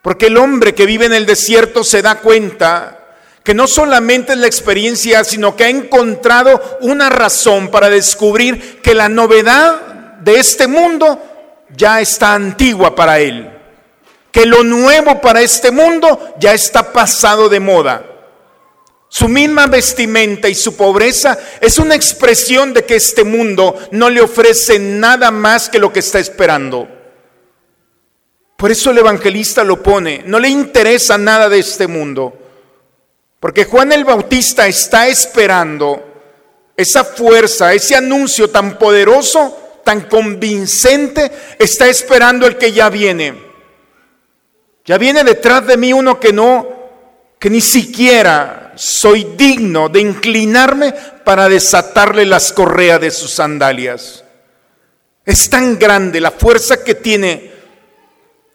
Porque 0.02 0.26
el 0.26 0.36
hombre 0.36 0.72
que 0.72 0.86
vive 0.86 1.06
en 1.06 1.14
el 1.14 1.26
desierto 1.26 1.82
se 1.82 2.00
da 2.00 2.20
cuenta 2.20 3.06
que 3.42 3.54
no 3.54 3.66
solamente 3.66 4.34
es 4.34 4.38
la 4.38 4.46
experiencia, 4.46 5.24
sino 5.24 5.56
que 5.56 5.64
ha 5.64 5.68
encontrado 5.68 6.78
una 6.82 7.10
razón 7.10 7.72
para 7.72 7.90
descubrir 7.90 8.80
que 8.82 8.94
la 8.94 9.08
novedad 9.08 9.85
de 10.26 10.40
este 10.40 10.66
mundo 10.66 11.22
ya 11.76 12.00
está 12.00 12.34
antigua 12.34 12.96
para 12.96 13.20
él. 13.20 13.48
Que 14.32 14.44
lo 14.44 14.64
nuevo 14.64 15.20
para 15.20 15.40
este 15.40 15.70
mundo 15.70 16.34
ya 16.40 16.52
está 16.52 16.92
pasado 16.92 17.48
de 17.48 17.60
moda. 17.60 18.04
Su 19.08 19.28
misma 19.28 19.68
vestimenta 19.68 20.48
y 20.48 20.56
su 20.56 20.76
pobreza 20.76 21.38
es 21.60 21.78
una 21.78 21.94
expresión 21.94 22.74
de 22.74 22.84
que 22.84 22.96
este 22.96 23.22
mundo 23.22 23.76
no 23.92 24.10
le 24.10 24.20
ofrece 24.20 24.80
nada 24.80 25.30
más 25.30 25.68
que 25.68 25.78
lo 25.78 25.92
que 25.92 26.00
está 26.00 26.18
esperando. 26.18 26.88
Por 28.56 28.72
eso 28.72 28.90
el 28.90 28.98
evangelista 28.98 29.62
lo 29.62 29.80
pone, 29.80 30.24
no 30.26 30.40
le 30.40 30.48
interesa 30.48 31.16
nada 31.16 31.48
de 31.48 31.60
este 31.60 31.86
mundo, 31.86 32.36
porque 33.38 33.64
Juan 33.64 33.92
el 33.92 34.04
Bautista 34.04 34.66
está 34.66 35.06
esperando 35.06 36.02
esa 36.76 37.04
fuerza, 37.04 37.72
ese 37.72 37.94
anuncio 37.94 38.50
tan 38.50 38.76
poderoso, 38.76 39.65
tan 39.86 40.00
convincente, 40.02 41.30
está 41.60 41.88
esperando 41.88 42.44
el 42.44 42.58
que 42.58 42.72
ya 42.72 42.90
viene. 42.90 43.34
Ya 44.84 44.98
viene 44.98 45.22
detrás 45.22 45.64
de 45.64 45.76
mí 45.76 45.92
uno 45.92 46.18
que 46.18 46.32
no, 46.32 46.66
que 47.38 47.48
ni 47.48 47.60
siquiera 47.60 48.72
soy 48.74 49.34
digno 49.36 49.88
de 49.88 50.00
inclinarme 50.00 50.92
para 51.24 51.48
desatarle 51.48 52.26
las 52.26 52.52
correas 52.52 53.00
de 53.00 53.12
sus 53.12 53.30
sandalias. 53.30 54.24
Es 55.24 55.48
tan 55.48 55.78
grande 55.78 56.20
la 56.20 56.32
fuerza 56.32 56.82
que 56.82 56.96
tiene 56.96 57.52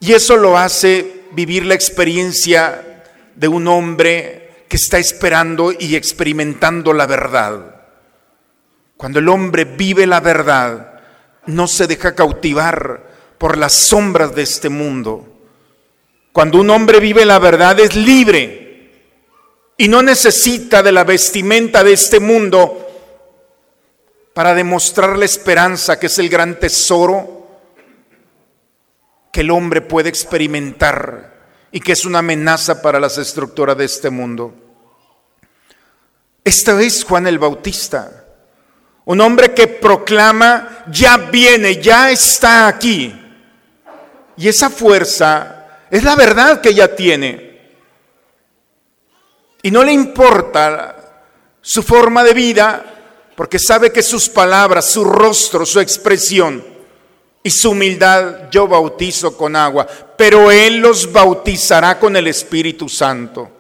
y 0.02 0.12
eso 0.12 0.36
lo 0.36 0.58
hace 0.58 1.22
vivir 1.32 1.66
la 1.66 1.76
experiencia 1.76 3.04
de 3.34 3.48
un 3.48 3.70
hombre 3.70 4.66
que 4.68 4.76
está 4.76 4.98
esperando 4.98 5.72
y 5.72 5.96
experimentando 5.96 6.92
la 6.92 7.06
verdad. 7.06 7.76
Cuando 8.98 9.20
el 9.20 9.30
hombre 9.30 9.64
vive 9.64 10.06
la 10.06 10.20
verdad, 10.20 10.91
no 11.48 11.68
se 11.68 11.88
deja 11.88 12.16
cautivar 12.16 13.12
por 13.38 13.58
las 13.58 13.74
sombras 13.74 14.36
de 14.36 14.44
este 14.44 14.70
mundo. 14.70 15.28
Cuando 16.32 16.60
un 16.60 16.70
hombre 16.70 17.00
vive 17.00 17.26
la 17.26 17.40
verdad 17.40 17.80
es 17.80 17.96
libre 17.96 18.92
y 19.78 19.88
no 19.88 20.02
necesita 20.02 20.84
de 20.84 20.92
la 20.92 21.04
vestimenta 21.04 21.84
de 21.84 21.94
este 21.94 22.20
mundo 22.20 22.88
para 24.34 24.54
demostrar 24.54 25.18
la 25.18 25.26
esperanza 25.26 26.00
que 26.00 26.08
es 26.08 26.20
el 26.20 26.30
gran 26.30 26.60
tesoro 26.60 27.42
que 29.32 29.42
el 29.42 29.52
hombre 29.52 29.82
puede 29.82 30.10
experimentar 30.10 31.34
y 31.72 31.80
que 31.80 31.94
es 31.94 32.06
una 32.06 32.20
amenaza 32.20 32.82
para 32.82 33.00
las 33.00 33.18
estructuras 33.18 33.78
de 33.78 33.86
este 33.86 34.10
mundo. 34.10 34.54
Esta 36.44 36.74
vez 36.74 37.04
Juan 37.04 37.28
el 37.28 37.40
Bautista, 37.40 38.21
un 39.12 39.20
hombre 39.20 39.54
que 39.54 39.68
proclama, 39.68 40.86
ya 40.90 41.18
viene, 41.18 41.82
ya 41.82 42.12
está 42.12 42.70
aquí. 42.70 43.14
Y 44.38 44.48
esa 44.48 44.70
fuerza 44.70 45.68
es 45.90 46.02
la 46.06 46.16
verdad 46.16 46.62
que 46.62 46.74
ya 46.74 46.96
tiene. 46.96 47.60
Y 49.62 49.70
no 49.70 49.84
le 49.84 49.92
importa 49.92 50.96
su 51.60 51.84
forma 51.84 52.24
de 52.24 52.34
vida, 52.34 52.86
porque 53.36 53.60
sabe 53.60 53.92
que 53.92 54.02
sus 54.02 54.30
palabras, 54.30 54.86
su 54.86 55.04
rostro, 55.04 55.66
su 55.66 55.82
expresión 55.82 56.64
y 57.44 57.52
su 57.52 57.72
humildad 57.72 58.50
yo 58.50 58.66
bautizo 58.66 59.36
con 59.36 59.58
agua, 59.58 59.86
pero 60.18 60.50
Él 60.50 60.78
los 60.78 61.12
bautizará 61.12 62.00
con 62.00 62.16
el 62.16 62.28
Espíritu 62.28 62.88
Santo. 62.88 63.52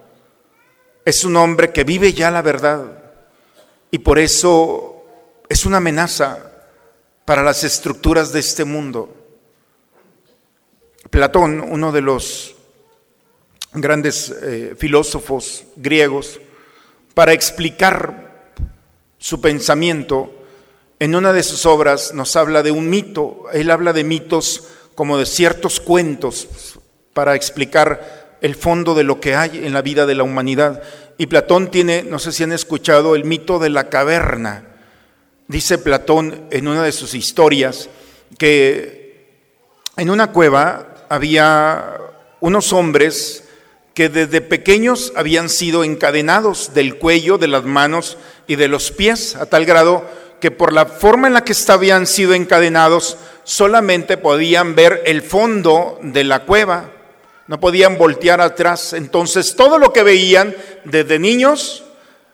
Es 1.03 1.25
un 1.25 1.35
hombre 1.35 1.73
que 1.73 1.83
vive 1.83 2.13
ya 2.13 2.31
la 2.31 2.41
verdad 2.41 2.85
y 3.91 3.97
por 3.97 4.17
eso 4.17 4.90
es 5.51 5.65
una 5.65 5.77
amenaza 5.77 6.49
para 7.25 7.43
las 7.43 7.65
estructuras 7.65 8.31
de 8.31 8.39
este 8.39 8.63
mundo. 8.63 9.13
Platón, 11.09 11.59
uno 11.59 11.91
de 11.91 11.99
los 11.99 12.55
grandes 13.73 14.33
eh, 14.43 14.75
filósofos 14.77 15.65
griegos, 15.75 16.39
para 17.13 17.33
explicar 17.33 18.53
su 19.17 19.41
pensamiento, 19.41 20.33
en 20.99 21.15
una 21.15 21.33
de 21.33 21.43
sus 21.43 21.65
obras 21.65 22.13
nos 22.13 22.37
habla 22.37 22.63
de 22.63 22.71
un 22.71 22.89
mito, 22.89 23.43
él 23.51 23.71
habla 23.71 23.91
de 23.91 24.05
mitos 24.05 24.69
como 24.95 25.17
de 25.17 25.25
ciertos 25.25 25.81
cuentos 25.81 26.79
para 27.11 27.35
explicar 27.35 28.37
el 28.39 28.55
fondo 28.55 28.95
de 28.95 29.03
lo 29.03 29.19
que 29.19 29.35
hay 29.35 29.65
en 29.65 29.73
la 29.73 29.81
vida 29.81 30.05
de 30.05 30.15
la 30.15 30.23
humanidad. 30.23 30.81
Y 31.17 31.25
Platón 31.25 31.69
tiene, 31.69 32.03
no 32.03 32.19
sé 32.19 32.31
si 32.31 32.43
han 32.43 32.53
escuchado, 32.53 33.15
el 33.15 33.25
mito 33.25 33.59
de 33.59 33.69
la 33.69 33.89
caverna. 33.89 34.69
Dice 35.51 35.77
Platón 35.77 36.47
en 36.49 36.69
una 36.69 36.81
de 36.81 36.93
sus 36.93 37.13
historias 37.13 37.89
que 38.37 39.35
en 39.97 40.09
una 40.09 40.31
cueva 40.31 41.05
había 41.09 41.97
unos 42.39 42.71
hombres 42.71 43.43
que 43.93 44.07
desde 44.07 44.39
pequeños 44.39 45.11
habían 45.17 45.49
sido 45.49 45.83
encadenados 45.83 46.73
del 46.73 46.97
cuello, 46.97 47.37
de 47.37 47.49
las 47.49 47.65
manos 47.65 48.17
y 48.47 48.55
de 48.55 48.69
los 48.69 48.91
pies, 48.91 49.35
a 49.35 49.45
tal 49.45 49.65
grado 49.65 50.05
que 50.39 50.51
por 50.51 50.71
la 50.71 50.85
forma 50.85 51.27
en 51.27 51.33
la 51.33 51.43
que 51.43 51.53
habían 51.67 52.07
sido 52.07 52.33
encadenados, 52.33 53.17
solamente 53.43 54.15
podían 54.15 54.73
ver 54.73 55.03
el 55.05 55.21
fondo 55.21 55.99
de 56.01 56.23
la 56.23 56.45
cueva, 56.45 56.91
no 57.47 57.59
podían 57.59 57.97
voltear 57.97 58.39
atrás. 58.39 58.93
Entonces 58.93 59.57
todo 59.57 59.79
lo 59.79 59.91
que 59.91 60.03
veían 60.03 60.55
desde 60.85 61.19
niños, 61.19 61.83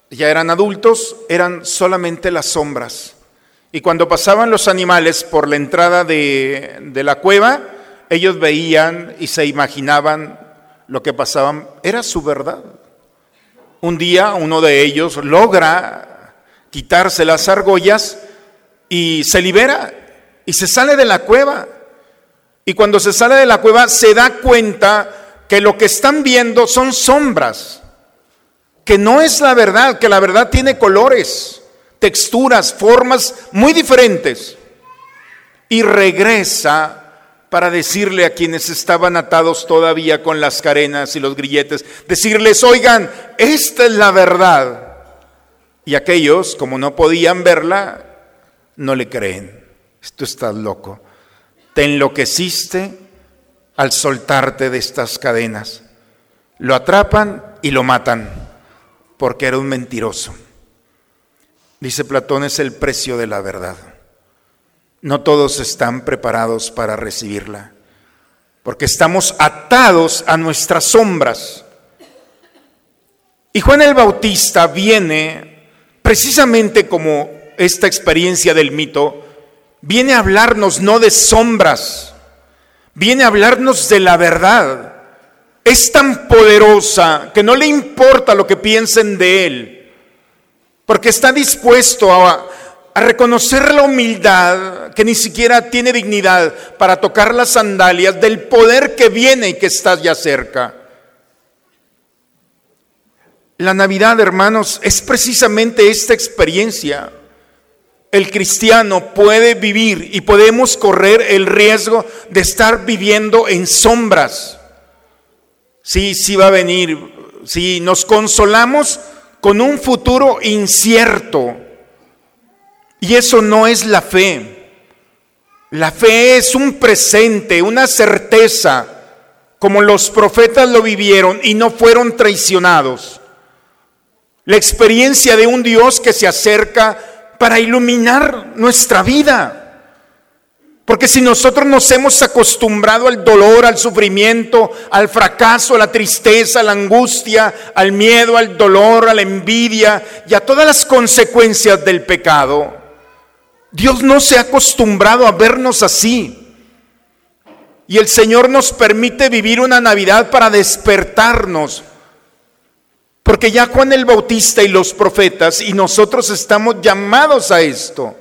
ya 0.10 0.30
eran 0.30 0.50
adultos, 0.50 1.16
eran 1.30 1.66
solamente 1.66 2.32
las 2.32 2.46
sombras. 2.46 3.16
Y 3.72 3.82
cuando 3.82 4.08
pasaban 4.08 4.50
los 4.50 4.68
animales 4.68 5.24
por 5.24 5.48
la 5.48 5.58
entrada 5.58 6.04
de, 6.04 6.78
de 6.82 7.04
la 7.04 7.16
cueva, 7.16 7.62
ellos 8.10 8.40
veían 8.40 9.16
y 9.20 9.28
se 9.28 9.46
imaginaban 9.46 10.40
lo 10.88 11.04
que 11.04 11.14
pasaban. 11.14 11.68
Era 11.84 12.04
su 12.04 12.22
verdad. 12.22 12.64
Un 13.82 13.98
día 13.98 14.34
uno 14.34 14.62
de 14.62 14.82
ellos 14.82 15.18
logra 15.18 16.36
quitarse 16.70 17.26
las 17.26 17.48
argollas 17.50 18.20
y 18.90 19.24
se 19.26 19.42
libera 19.42 19.94
y 20.46 20.54
se 20.54 20.68
sale 20.68 20.96
de 20.96 21.06
la 21.06 21.20
cueva. 21.20 21.68
Y 22.66 22.74
cuando 22.74 23.00
se 23.00 23.14
sale 23.14 23.36
de 23.36 23.46
la 23.46 23.60
cueva 23.60 23.88
se 23.88 24.14
da 24.14 24.30
cuenta 24.42 25.44
que 25.48 25.62
lo 25.62 25.78
que 25.78 25.86
están 25.86 26.24
viendo 26.24 26.68
son 26.68 26.94
sombras, 26.94 27.82
que 28.88 28.98
no 28.98 29.22
es 29.22 29.42
la 29.42 29.54
verdad, 29.54 30.00
que 30.00 30.08
la 30.08 30.22
verdad 30.22 30.50
tiene 30.50 30.78
colores, 30.78 31.62
texturas, 32.00 32.74
formas 32.74 33.36
muy 33.52 33.74
diferentes. 33.74 34.58
Y 35.68 35.82
regresa 35.82 37.04
para 37.50 37.70
decirle 37.70 38.24
a 38.24 38.30
quienes 38.30 38.70
estaban 38.70 39.18
atados 39.18 39.68
todavía 39.68 40.24
con 40.24 40.40
las 40.40 40.62
cadenas 40.62 41.18
y 41.18 41.20
los 41.20 41.36
grilletes, 41.36 41.84
decirles, 42.08 42.64
oigan, 42.64 43.12
esta 43.38 43.86
es 43.88 43.92
la 43.92 44.12
verdad. 44.12 44.96
Y 45.84 45.96
aquellos, 45.96 46.56
como 46.56 46.78
no 46.78 46.96
podían 46.96 47.44
verla, 47.44 48.06
no 48.78 48.96
le 48.96 49.10
creen. 49.10 49.66
Tú 50.16 50.24
estás 50.24 50.56
loco. 50.56 51.02
Te 51.74 51.84
enloqueciste 51.84 52.98
al 53.76 53.92
soltarte 53.92 54.70
de 54.70 54.78
estas 54.78 55.20
cadenas. 55.20 55.82
Lo 56.58 56.74
atrapan 56.74 57.44
y 57.62 57.72
lo 57.72 57.84
matan 57.84 58.47
porque 59.18 59.48
era 59.48 59.58
un 59.58 59.68
mentiroso. 59.68 60.34
Dice 61.80 62.06
Platón, 62.06 62.44
es 62.44 62.60
el 62.60 62.74
precio 62.74 63.18
de 63.18 63.28
la 63.28 63.42
verdad. 63.42 63.76
No 65.02 65.22
todos 65.22 65.60
están 65.60 66.02
preparados 66.02 66.72
para 66.72 66.96
recibirla, 66.96 67.72
porque 68.64 68.86
estamos 68.86 69.36
atados 69.38 70.24
a 70.28 70.38
nuestras 70.38 70.86
sombras. 70.86 71.66
Y 73.54 73.62
Juan 73.62 73.82
el 73.82 73.94
Bautista 73.94 74.68
viene 74.68 75.70
precisamente 76.02 76.88
como 76.88 77.30
esta 77.58 77.86
experiencia 77.86 78.54
del 78.54 78.72
mito, 78.72 79.26
viene 79.82 80.14
a 80.14 80.20
hablarnos 80.20 80.80
no 80.80 81.00
de 81.00 81.12
sombras, 81.12 82.14
viene 82.94 83.24
a 83.24 83.28
hablarnos 83.28 83.90
de 83.90 84.00
la 84.00 84.18
verdad. 84.18 84.97
Es 85.68 85.92
tan 85.92 86.30
poderosa 86.30 87.32
que 87.34 87.44
no 87.44 87.54
le 87.54 87.66
importa 87.66 88.34
lo 88.34 88.48
que 88.48 88.56
piensen 88.56 89.18
de 89.18 89.46
él, 89.46 89.92
porque 90.86 91.10
está 91.10 91.34
dispuesto 91.34 92.10
a, 92.10 92.50
a 92.94 93.02
reconocer 93.02 93.74
la 93.74 93.82
humildad 93.82 94.94
que 94.94 95.04
ni 95.04 95.14
siquiera 95.14 95.70
tiene 95.70 95.92
dignidad 95.92 96.54
para 96.78 97.02
tocar 97.02 97.36
las 97.36 97.50
sandalias 97.50 98.22
del 98.22 98.44
poder 98.44 98.96
que 98.96 99.10
viene 99.10 99.50
y 99.50 99.54
que 99.56 99.66
está 99.66 100.02
ya 100.02 100.16
cerca. 100.16 100.74
La 103.58 103.74
Navidad, 103.74 104.18
hermanos, 104.22 104.80
es 104.82 105.02
precisamente 105.02 105.90
esta 105.90 106.14
experiencia. 106.14 107.12
El 108.10 108.32
cristiano 108.32 109.14
puede 109.14 109.56
vivir 109.56 110.12
y 110.14 110.22
podemos 110.22 110.78
correr 110.78 111.22
el 111.24 111.46
riesgo 111.46 112.06
de 112.30 112.40
estar 112.40 112.86
viviendo 112.86 113.50
en 113.50 113.68
sombras. 113.68 114.57
Sí, 115.88 116.16
sí 116.16 116.36
va 116.36 116.48
a 116.48 116.52
venir. 116.52 117.00
Si 117.46 117.80
nos 117.80 118.04
consolamos 118.04 119.00
con 119.40 119.62
un 119.62 119.80
futuro 119.80 120.40
incierto. 120.42 121.56
Y 123.00 123.16
eso 123.16 123.42
no 123.42 123.68
es 123.68 123.86
la 123.86 124.02
fe. 124.02 124.70
La 125.70 125.94
fe 125.94 126.36
es 126.36 126.56
un 126.56 126.74
presente, 126.74 127.62
una 127.62 127.88
certeza, 127.88 128.86
como 129.60 129.82
los 129.82 130.10
profetas 130.10 130.68
lo 130.68 130.82
vivieron 130.82 131.40
y 131.42 131.54
no 131.54 131.72
fueron 131.72 132.18
traicionados. 132.18 133.22
La 134.44 134.58
experiencia 134.58 135.38
de 135.38 135.48
un 135.48 135.64
Dios 135.64 136.02
que 136.02 136.12
se 136.12 136.28
acerca 136.28 136.98
para 137.40 137.62
iluminar 137.62 138.56
nuestra 138.58 139.04
vida. 139.04 139.67
Porque 140.88 141.10
si 141.10 141.20
nosotros 141.20 141.66
nos 141.66 141.92
hemos 141.92 142.22
acostumbrado 142.22 143.10
al 143.10 143.26
dolor, 143.26 143.66
al 143.66 143.78
sufrimiento, 143.78 144.72
al 144.90 145.10
fracaso, 145.10 145.76
a 145.76 145.80
la 145.80 145.92
tristeza, 145.92 146.62
a 146.62 146.64
la 146.64 146.72
angustia, 146.72 147.54
al 147.76 147.92
miedo, 147.92 148.38
al 148.38 148.58
dolor, 148.58 149.10
a 149.10 149.14
la 149.14 149.22
envidia 149.22 150.02
y 150.30 150.34
a 150.34 150.40
todas 150.40 150.66
las 150.66 150.86
consecuencias 150.86 151.84
del 151.84 152.06
pecado, 152.06 152.74
Dios 153.70 154.02
no 154.02 154.22
se 154.22 154.38
ha 154.38 154.44
acostumbrado 154.44 155.28
a 155.28 155.34
vernos 155.34 155.84
así. 155.84 156.56
Y 157.86 157.98
el 157.98 158.08
Señor 158.08 158.48
nos 158.48 158.72
permite 158.72 159.28
vivir 159.28 159.60
una 159.60 159.82
Navidad 159.82 160.30
para 160.30 160.50
despertarnos 160.50 161.84
Porque 163.24 163.52
ya 163.52 163.66
Juan 163.66 163.92
el 163.92 164.06
Bautista 164.06 164.64
y 164.64 164.70
los 164.70 164.94
profetas 164.94 165.60
y 165.60 165.74
nosotros 165.74 166.30
estamos 166.30 166.78
llamados 166.82 167.52
a 167.52 167.60
esto, 167.60 168.16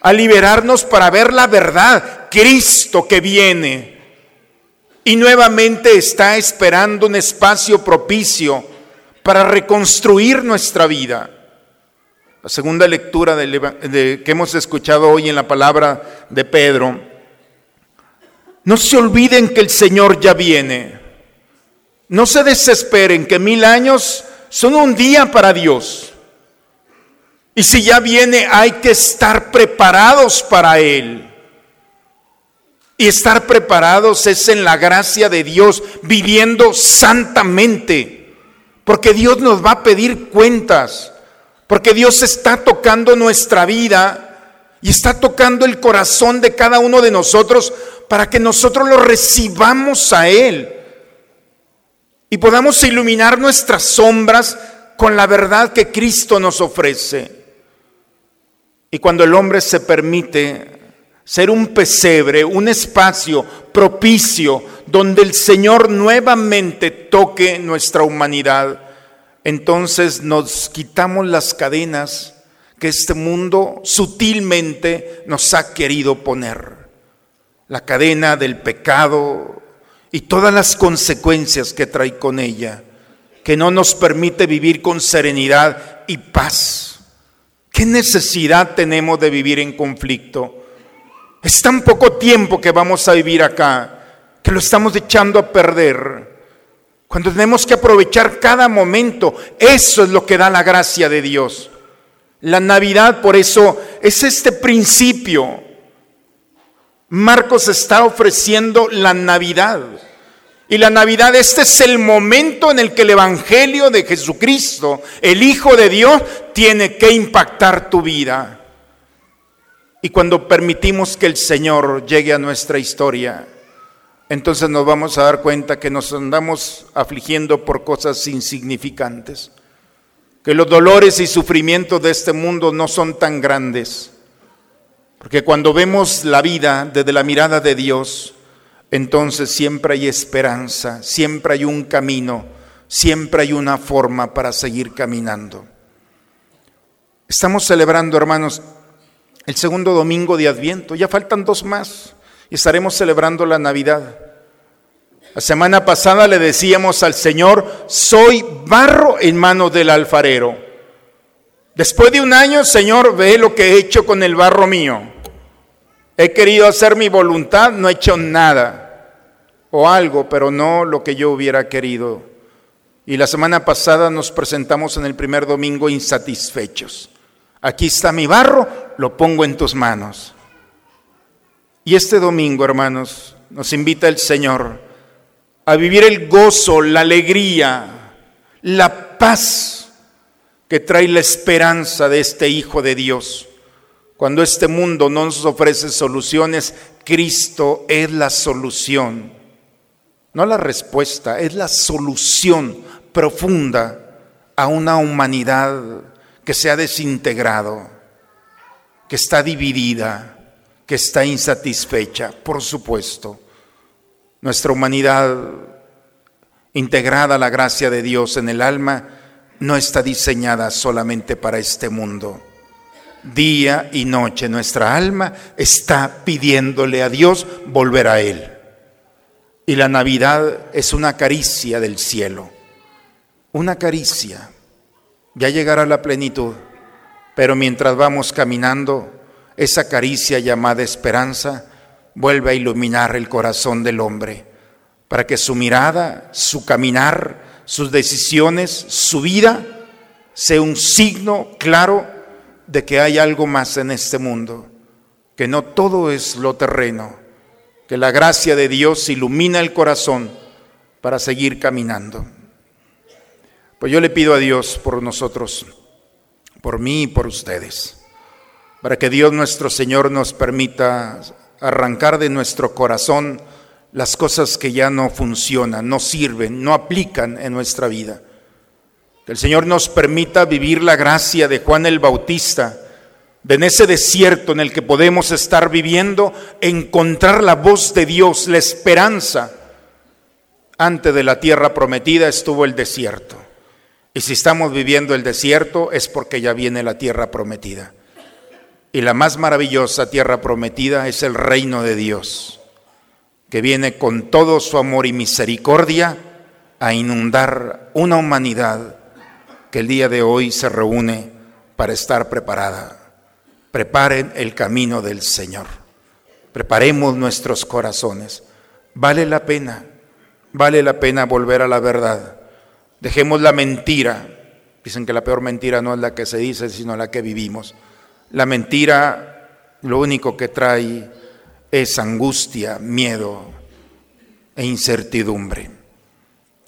a 0.00 0.12
liberarnos 0.12 0.84
para 0.84 1.10
ver 1.10 1.32
la 1.32 1.46
verdad, 1.46 2.28
Cristo 2.30 3.06
que 3.08 3.20
viene 3.20 3.98
y 5.04 5.16
nuevamente 5.16 5.96
está 5.96 6.36
esperando 6.36 7.06
un 7.06 7.16
espacio 7.16 7.82
propicio 7.82 8.64
para 9.22 9.44
reconstruir 9.44 10.44
nuestra 10.44 10.86
vida. 10.86 11.30
La 12.42 12.48
segunda 12.48 12.86
lectura 12.86 13.34
de- 13.34 14.22
que 14.24 14.30
hemos 14.30 14.54
escuchado 14.54 15.10
hoy 15.10 15.28
en 15.28 15.34
la 15.34 15.48
palabra 15.48 16.26
de 16.30 16.44
Pedro. 16.44 17.00
No 18.64 18.76
se 18.76 18.96
olviden 18.96 19.48
que 19.48 19.60
el 19.60 19.70
Señor 19.70 20.20
ya 20.20 20.34
viene. 20.34 20.98
No 22.08 22.26
se 22.26 22.44
desesperen 22.44 23.26
que 23.26 23.38
mil 23.38 23.64
años 23.64 24.24
son 24.50 24.74
un 24.74 24.94
día 24.94 25.30
para 25.30 25.52
Dios. 25.52 26.12
Y 27.58 27.64
si 27.64 27.82
ya 27.82 27.98
viene 27.98 28.46
hay 28.48 28.70
que 28.70 28.92
estar 28.92 29.50
preparados 29.50 30.44
para 30.44 30.78
Él. 30.78 31.28
Y 32.96 33.08
estar 33.08 33.48
preparados 33.48 34.28
es 34.28 34.48
en 34.48 34.62
la 34.62 34.76
gracia 34.76 35.28
de 35.28 35.42
Dios, 35.42 35.82
viviendo 36.02 36.72
santamente. 36.72 38.32
Porque 38.84 39.12
Dios 39.12 39.38
nos 39.38 39.64
va 39.64 39.72
a 39.72 39.82
pedir 39.82 40.28
cuentas. 40.28 41.12
Porque 41.66 41.94
Dios 41.94 42.22
está 42.22 42.58
tocando 42.58 43.16
nuestra 43.16 43.66
vida 43.66 44.76
y 44.80 44.90
está 44.90 45.18
tocando 45.18 45.66
el 45.66 45.80
corazón 45.80 46.40
de 46.40 46.54
cada 46.54 46.78
uno 46.78 47.02
de 47.02 47.10
nosotros 47.10 47.72
para 48.08 48.30
que 48.30 48.38
nosotros 48.38 48.88
lo 48.88 48.98
recibamos 48.98 50.12
a 50.12 50.28
Él 50.28 50.74
y 52.30 52.38
podamos 52.38 52.84
iluminar 52.84 53.36
nuestras 53.36 53.82
sombras 53.82 54.56
con 54.96 55.16
la 55.16 55.26
verdad 55.26 55.72
que 55.72 55.90
Cristo 55.90 56.38
nos 56.38 56.60
ofrece. 56.60 57.37
Y 58.90 58.98
cuando 58.98 59.24
el 59.24 59.34
hombre 59.34 59.60
se 59.60 59.80
permite 59.80 60.78
ser 61.24 61.50
un 61.50 61.68
pesebre, 61.68 62.44
un 62.44 62.68
espacio 62.68 63.44
propicio 63.72 64.62
donde 64.86 65.22
el 65.22 65.34
Señor 65.34 65.90
nuevamente 65.90 66.90
toque 66.90 67.58
nuestra 67.58 68.02
humanidad, 68.02 68.80
entonces 69.44 70.22
nos 70.22 70.70
quitamos 70.70 71.26
las 71.26 71.52
cadenas 71.52 72.34
que 72.78 72.88
este 72.88 73.12
mundo 73.12 73.80
sutilmente 73.84 75.24
nos 75.26 75.52
ha 75.52 75.74
querido 75.74 76.24
poner. 76.24 76.88
La 77.68 77.84
cadena 77.84 78.36
del 78.36 78.58
pecado 78.58 79.62
y 80.10 80.22
todas 80.22 80.54
las 80.54 80.76
consecuencias 80.76 81.74
que 81.74 81.86
trae 81.86 82.18
con 82.18 82.38
ella, 82.38 82.82
que 83.44 83.56
no 83.56 83.70
nos 83.70 83.94
permite 83.94 84.46
vivir 84.46 84.80
con 84.80 85.00
serenidad 85.02 86.04
y 86.06 86.16
paz. 86.16 86.87
¿Qué 87.78 87.86
necesidad 87.86 88.74
tenemos 88.74 89.20
de 89.20 89.30
vivir 89.30 89.60
en 89.60 89.76
conflicto? 89.76 90.64
Es 91.40 91.62
tan 91.62 91.82
poco 91.82 92.14
tiempo 92.14 92.60
que 92.60 92.72
vamos 92.72 93.06
a 93.06 93.12
vivir 93.12 93.40
acá, 93.40 94.34
que 94.42 94.50
lo 94.50 94.58
estamos 94.58 94.96
echando 94.96 95.38
a 95.38 95.52
perder. 95.52 96.40
Cuando 97.06 97.30
tenemos 97.30 97.64
que 97.64 97.74
aprovechar 97.74 98.40
cada 98.40 98.66
momento, 98.66 99.32
eso 99.60 100.02
es 100.02 100.08
lo 100.08 100.26
que 100.26 100.36
da 100.36 100.50
la 100.50 100.64
gracia 100.64 101.08
de 101.08 101.22
Dios. 101.22 101.70
La 102.40 102.58
Navidad, 102.58 103.20
por 103.20 103.36
eso, 103.36 103.80
es 104.02 104.24
este 104.24 104.50
principio. 104.50 105.62
Marcos 107.10 107.68
está 107.68 108.02
ofreciendo 108.02 108.88
la 108.90 109.14
Navidad. 109.14 109.82
Y 110.70 110.76
la 110.76 110.90
Navidad, 110.90 111.34
este 111.34 111.62
es 111.62 111.80
el 111.80 111.98
momento 111.98 112.70
en 112.70 112.78
el 112.78 112.92
que 112.92 113.02
el 113.02 113.10
Evangelio 113.10 113.88
de 113.88 114.04
Jesucristo, 114.04 115.02
el 115.22 115.42
Hijo 115.42 115.76
de 115.76 115.88
Dios, 115.88 116.22
tiene 116.52 116.96
que 116.96 117.10
impactar 117.10 117.88
tu 117.88 118.02
vida. 118.02 118.60
Y 120.02 120.10
cuando 120.10 120.46
permitimos 120.46 121.16
que 121.16 121.24
el 121.24 121.38
Señor 121.38 122.04
llegue 122.04 122.34
a 122.34 122.38
nuestra 122.38 122.78
historia, 122.78 123.46
entonces 124.28 124.68
nos 124.68 124.84
vamos 124.84 125.16
a 125.16 125.22
dar 125.22 125.40
cuenta 125.40 125.80
que 125.80 125.88
nos 125.88 126.12
andamos 126.12 126.84
afligiendo 126.92 127.64
por 127.64 127.82
cosas 127.82 128.26
insignificantes, 128.26 129.50
que 130.44 130.52
los 130.52 130.68
dolores 130.68 131.18
y 131.18 131.26
sufrimientos 131.26 132.02
de 132.02 132.10
este 132.10 132.34
mundo 132.34 132.72
no 132.72 132.88
son 132.88 133.18
tan 133.18 133.40
grandes, 133.40 134.10
porque 135.18 135.42
cuando 135.42 135.72
vemos 135.72 136.24
la 136.24 136.42
vida 136.42 136.84
desde 136.92 137.12
la 137.12 137.22
mirada 137.22 137.60
de 137.60 137.74
Dios, 137.74 138.34
entonces 138.90 139.50
siempre 139.50 139.94
hay 139.94 140.08
esperanza, 140.08 141.02
siempre 141.02 141.54
hay 141.54 141.64
un 141.64 141.84
camino, 141.84 142.46
siempre 142.86 143.42
hay 143.42 143.52
una 143.52 143.78
forma 143.78 144.32
para 144.32 144.52
seguir 144.52 144.94
caminando. 144.94 145.66
Estamos 147.28 147.64
celebrando, 147.64 148.16
hermanos, 148.16 148.62
el 149.44 149.54
segundo 149.56 149.92
domingo 149.92 150.36
de 150.36 150.48
Adviento, 150.48 150.94
ya 150.94 151.08
faltan 151.08 151.44
dos 151.44 151.64
más 151.64 152.14
y 152.48 152.54
estaremos 152.54 152.94
celebrando 152.94 153.44
la 153.44 153.58
Navidad. 153.58 154.18
La 155.34 155.40
semana 155.42 155.84
pasada 155.84 156.26
le 156.26 156.38
decíamos 156.38 157.02
al 157.02 157.12
Señor, 157.12 157.84
soy 157.86 158.44
barro 158.64 159.20
en 159.20 159.36
manos 159.36 159.72
del 159.72 159.90
alfarero. 159.90 160.56
Después 161.74 162.10
de 162.10 162.20
un 162.20 162.32
año, 162.32 162.64
Señor, 162.64 163.14
ve 163.14 163.38
lo 163.38 163.54
que 163.54 163.68
he 163.68 163.78
hecho 163.78 164.04
con 164.06 164.22
el 164.22 164.34
barro 164.34 164.66
mío. 164.66 165.17
He 166.20 166.32
querido 166.32 166.66
hacer 166.66 166.96
mi 166.96 167.08
voluntad, 167.08 167.70
no 167.70 167.88
he 167.88 167.92
hecho 167.92 168.16
nada. 168.16 169.14
O 169.70 169.88
algo, 169.88 170.28
pero 170.28 170.50
no 170.50 170.84
lo 170.84 171.04
que 171.04 171.14
yo 171.14 171.30
hubiera 171.30 171.68
querido. 171.68 172.22
Y 173.06 173.16
la 173.16 173.28
semana 173.28 173.64
pasada 173.64 174.10
nos 174.10 174.32
presentamos 174.32 174.96
en 174.96 175.06
el 175.06 175.14
primer 175.14 175.46
domingo 175.46 175.88
insatisfechos. 175.88 177.08
Aquí 177.60 177.86
está 177.86 178.10
mi 178.10 178.26
barro, 178.26 178.66
lo 178.98 179.16
pongo 179.16 179.44
en 179.44 179.56
tus 179.56 179.76
manos. 179.76 180.34
Y 181.84 181.94
este 181.94 182.18
domingo, 182.18 182.64
hermanos, 182.64 183.36
nos 183.50 183.72
invita 183.72 184.08
el 184.08 184.18
Señor 184.18 184.80
a 185.66 185.76
vivir 185.76 186.02
el 186.02 186.26
gozo, 186.26 186.82
la 186.82 187.02
alegría, 187.02 187.86
la 188.62 189.18
paz 189.18 189.92
que 190.66 190.80
trae 190.80 191.06
la 191.06 191.20
esperanza 191.20 192.08
de 192.08 192.18
este 192.18 192.48
Hijo 192.48 192.82
de 192.82 192.96
Dios. 192.96 193.47
Cuando 194.18 194.42
este 194.42 194.66
mundo 194.66 195.08
no 195.08 195.26
nos 195.26 195.44
ofrece 195.44 195.90
soluciones, 195.90 196.74
Cristo 197.04 197.86
es 197.88 198.10
la 198.10 198.30
solución. 198.30 199.32
No 200.34 200.44
la 200.44 200.56
respuesta, 200.56 201.38
es 201.38 201.54
la 201.54 201.68
solución 201.68 202.78
profunda 203.12 204.18
a 204.56 204.66
una 204.66 204.96
humanidad 204.96 206.02
que 206.44 206.52
se 206.52 206.68
ha 206.68 206.74
desintegrado, 206.74 207.88
que 209.08 209.14
está 209.14 209.44
dividida, 209.44 210.52
que 210.84 210.96
está 210.96 211.24
insatisfecha, 211.24 212.32
por 212.42 212.60
supuesto. 212.60 213.38
Nuestra 214.40 214.72
humanidad 214.72 215.38
integrada 216.72 217.36
a 217.36 217.38
la 217.38 217.50
gracia 217.50 217.88
de 217.88 218.02
Dios 218.02 218.36
en 218.36 218.48
el 218.48 218.62
alma 218.62 219.10
no 219.60 219.76
está 219.76 220.02
diseñada 220.02 220.72
solamente 220.72 221.36
para 221.36 221.58
este 221.58 221.88
mundo. 221.88 222.42
Día 223.22 223.90
y 223.92 224.04
noche 224.04 224.48
nuestra 224.48 224.96
alma 224.96 225.32
está 225.56 226.24
pidiéndole 226.24 227.02
a 227.02 227.08
Dios 227.08 227.46
volver 227.66 228.06
a 228.08 228.20
Él. 228.20 228.52
Y 229.66 229.76
la 229.76 229.88
Navidad 229.88 230.66
es 230.72 230.92
una 230.92 231.16
caricia 231.16 231.80
del 231.80 231.98
cielo, 231.98 232.50
una 233.52 233.76
caricia. 233.76 234.50
Ya 235.34 235.50
llegará 235.50 235.84
la 235.84 236.00
plenitud, 236.00 236.54
pero 237.34 237.54
mientras 237.54 237.96
vamos 237.96 238.32
caminando, 238.32 239.12
esa 239.56 239.88
caricia 239.88 240.38
llamada 240.38 240.82
esperanza 240.82 241.66
vuelve 242.14 242.52
a 242.52 242.54
iluminar 242.54 243.16
el 243.16 243.28
corazón 243.28 243.82
del 243.82 244.00
hombre, 244.00 244.46
para 245.08 245.26
que 245.26 245.36
su 245.36 245.54
mirada, 245.54 246.28
su 246.32 246.64
caminar, 246.64 247.62
sus 247.64 247.90
decisiones, 247.90 248.70
su 248.70 249.20
vida, 249.20 249.64
sea 250.32 250.62
un 250.62 250.76
signo 250.76 251.48
claro 251.58 252.17
de 252.68 252.84
que 252.84 253.00
hay 253.00 253.18
algo 253.18 253.46
más 253.46 253.76
en 253.78 253.90
este 253.90 254.18
mundo, 254.18 254.68
que 255.34 255.48
no 255.48 255.64
todo 255.64 256.10
es 256.10 256.36
lo 256.36 256.54
terreno, 256.54 257.16
que 257.88 257.96
la 257.96 258.10
gracia 258.10 258.54
de 258.54 258.68
Dios 258.68 259.08
ilumina 259.08 259.58
el 259.60 259.72
corazón 259.72 260.30
para 261.00 261.18
seguir 261.18 261.58
caminando. 261.58 262.26
Pues 263.78 263.90
yo 263.90 264.00
le 264.00 264.10
pido 264.10 264.34
a 264.34 264.38
Dios 264.38 264.78
por 264.82 265.02
nosotros, 265.02 265.64
por 266.60 266.78
mí 266.78 267.04
y 267.04 267.06
por 267.06 267.26
ustedes, 267.26 268.02
para 268.82 268.98
que 268.98 269.08
Dios 269.08 269.32
nuestro 269.32 269.70
Señor 269.70 270.10
nos 270.10 270.34
permita 270.34 271.22
arrancar 271.60 272.18
de 272.18 272.28
nuestro 272.28 272.74
corazón 272.74 273.40
las 273.92 274.16
cosas 274.18 274.58
que 274.58 274.72
ya 274.72 274.90
no 274.90 275.08
funcionan, 275.08 275.88
no 275.88 276.00
sirven, 276.00 276.62
no 276.62 276.74
aplican 276.74 277.38
en 277.38 277.54
nuestra 277.54 277.88
vida. 277.88 278.20
Que 279.28 279.32
el 279.32 279.38
Señor 279.38 279.66
nos 279.66 279.90
permita 279.90 280.46
vivir 280.46 280.82
la 280.82 280.96
gracia 280.96 281.48
de 281.48 281.58
Juan 281.58 281.84
el 281.84 281.98
Bautista, 281.98 282.78
de 283.42 283.56
en 283.56 283.62
ese 283.62 283.86
desierto 283.86 284.52
en 284.52 284.60
el 284.60 284.72
que 284.72 284.80
podemos 284.80 285.32
estar 285.32 285.68
viviendo, 285.68 286.32
encontrar 286.62 287.44
la 287.44 287.54
voz 287.54 287.92
de 287.92 288.06
Dios, 288.06 288.48
la 288.48 288.56
esperanza. 288.56 289.52
Antes 290.78 291.12
de 291.12 291.24
la 291.24 291.40
tierra 291.40 291.74
prometida 291.74 292.26
estuvo 292.26 292.64
el 292.64 292.74
desierto. 292.74 293.36
Y 294.14 294.22
si 294.22 294.32
estamos 294.32 294.72
viviendo 294.72 295.14
el 295.14 295.22
desierto 295.22 295.92
es 295.92 296.08
porque 296.08 296.40
ya 296.40 296.54
viene 296.54 296.82
la 296.82 296.96
tierra 296.96 297.30
prometida. 297.30 297.92
Y 298.92 299.02
la 299.02 299.12
más 299.12 299.36
maravillosa 299.36 300.08
tierra 300.08 300.40
prometida 300.40 301.06
es 301.06 301.22
el 301.22 301.34
reino 301.34 301.82
de 301.82 301.96
Dios, 301.96 302.60
que 303.50 303.60
viene 303.60 303.98
con 303.98 304.30
todo 304.30 304.58
su 304.58 304.78
amor 304.78 305.04
y 305.04 305.12
misericordia 305.12 306.16
a 306.80 306.94
inundar 306.94 307.90
una 307.92 308.16
humanidad 308.16 308.97
que 309.70 309.80
el 309.80 309.88
día 309.88 310.08
de 310.08 310.22
hoy 310.22 310.50
se 310.50 310.68
reúne 310.68 311.30
para 311.76 311.92
estar 311.92 312.28
preparada. 312.28 312.96
Preparen 313.70 314.32
el 314.34 314.54
camino 314.54 315.02
del 315.02 315.22
Señor. 315.22 315.66
Preparemos 316.52 317.16
nuestros 317.16 317.64
corazones. 317.66 318.42
Vale 318.94 319.26
la 319.26 319.44
pena, 319.44 319.84
vale 320.52 320.82
la 320.82 320.98
pena 320.98 321.26
volver 321.26 321.62
a 321.62 321.68
la 321.68 321.80
verdad. 321.80 322.40
Dejemos 323.00 323.40
la 323.40 323.52
mentira. 323.52 324.26
Dicen 324.82 325.06
que 325.06 325.12
la 325.12 325.22
peor 325.22 325.40
mentira 325.40 325.82
no 325.82 325.94
es 325.94 326.00
la 326.00 326.14
que 326.14 326.26
se 326.26 326.38
dice, 326.38 326.70
sino 326.70 326.96
la 326.96 327.10
que 327.10 327.22
vivimos. 327.22 327.74
La 328.30 328.46
mentira 328.46 329.76
lo 329.82 330.00
único 330.00 330.36
que 330.36 330.48
trae 330.48 331.10
es 331.70 331.98
angustia, 331.98 332.78
miedo 332.78 333.52
e 334.56 334.64
incertidumbre. 334.64 335.70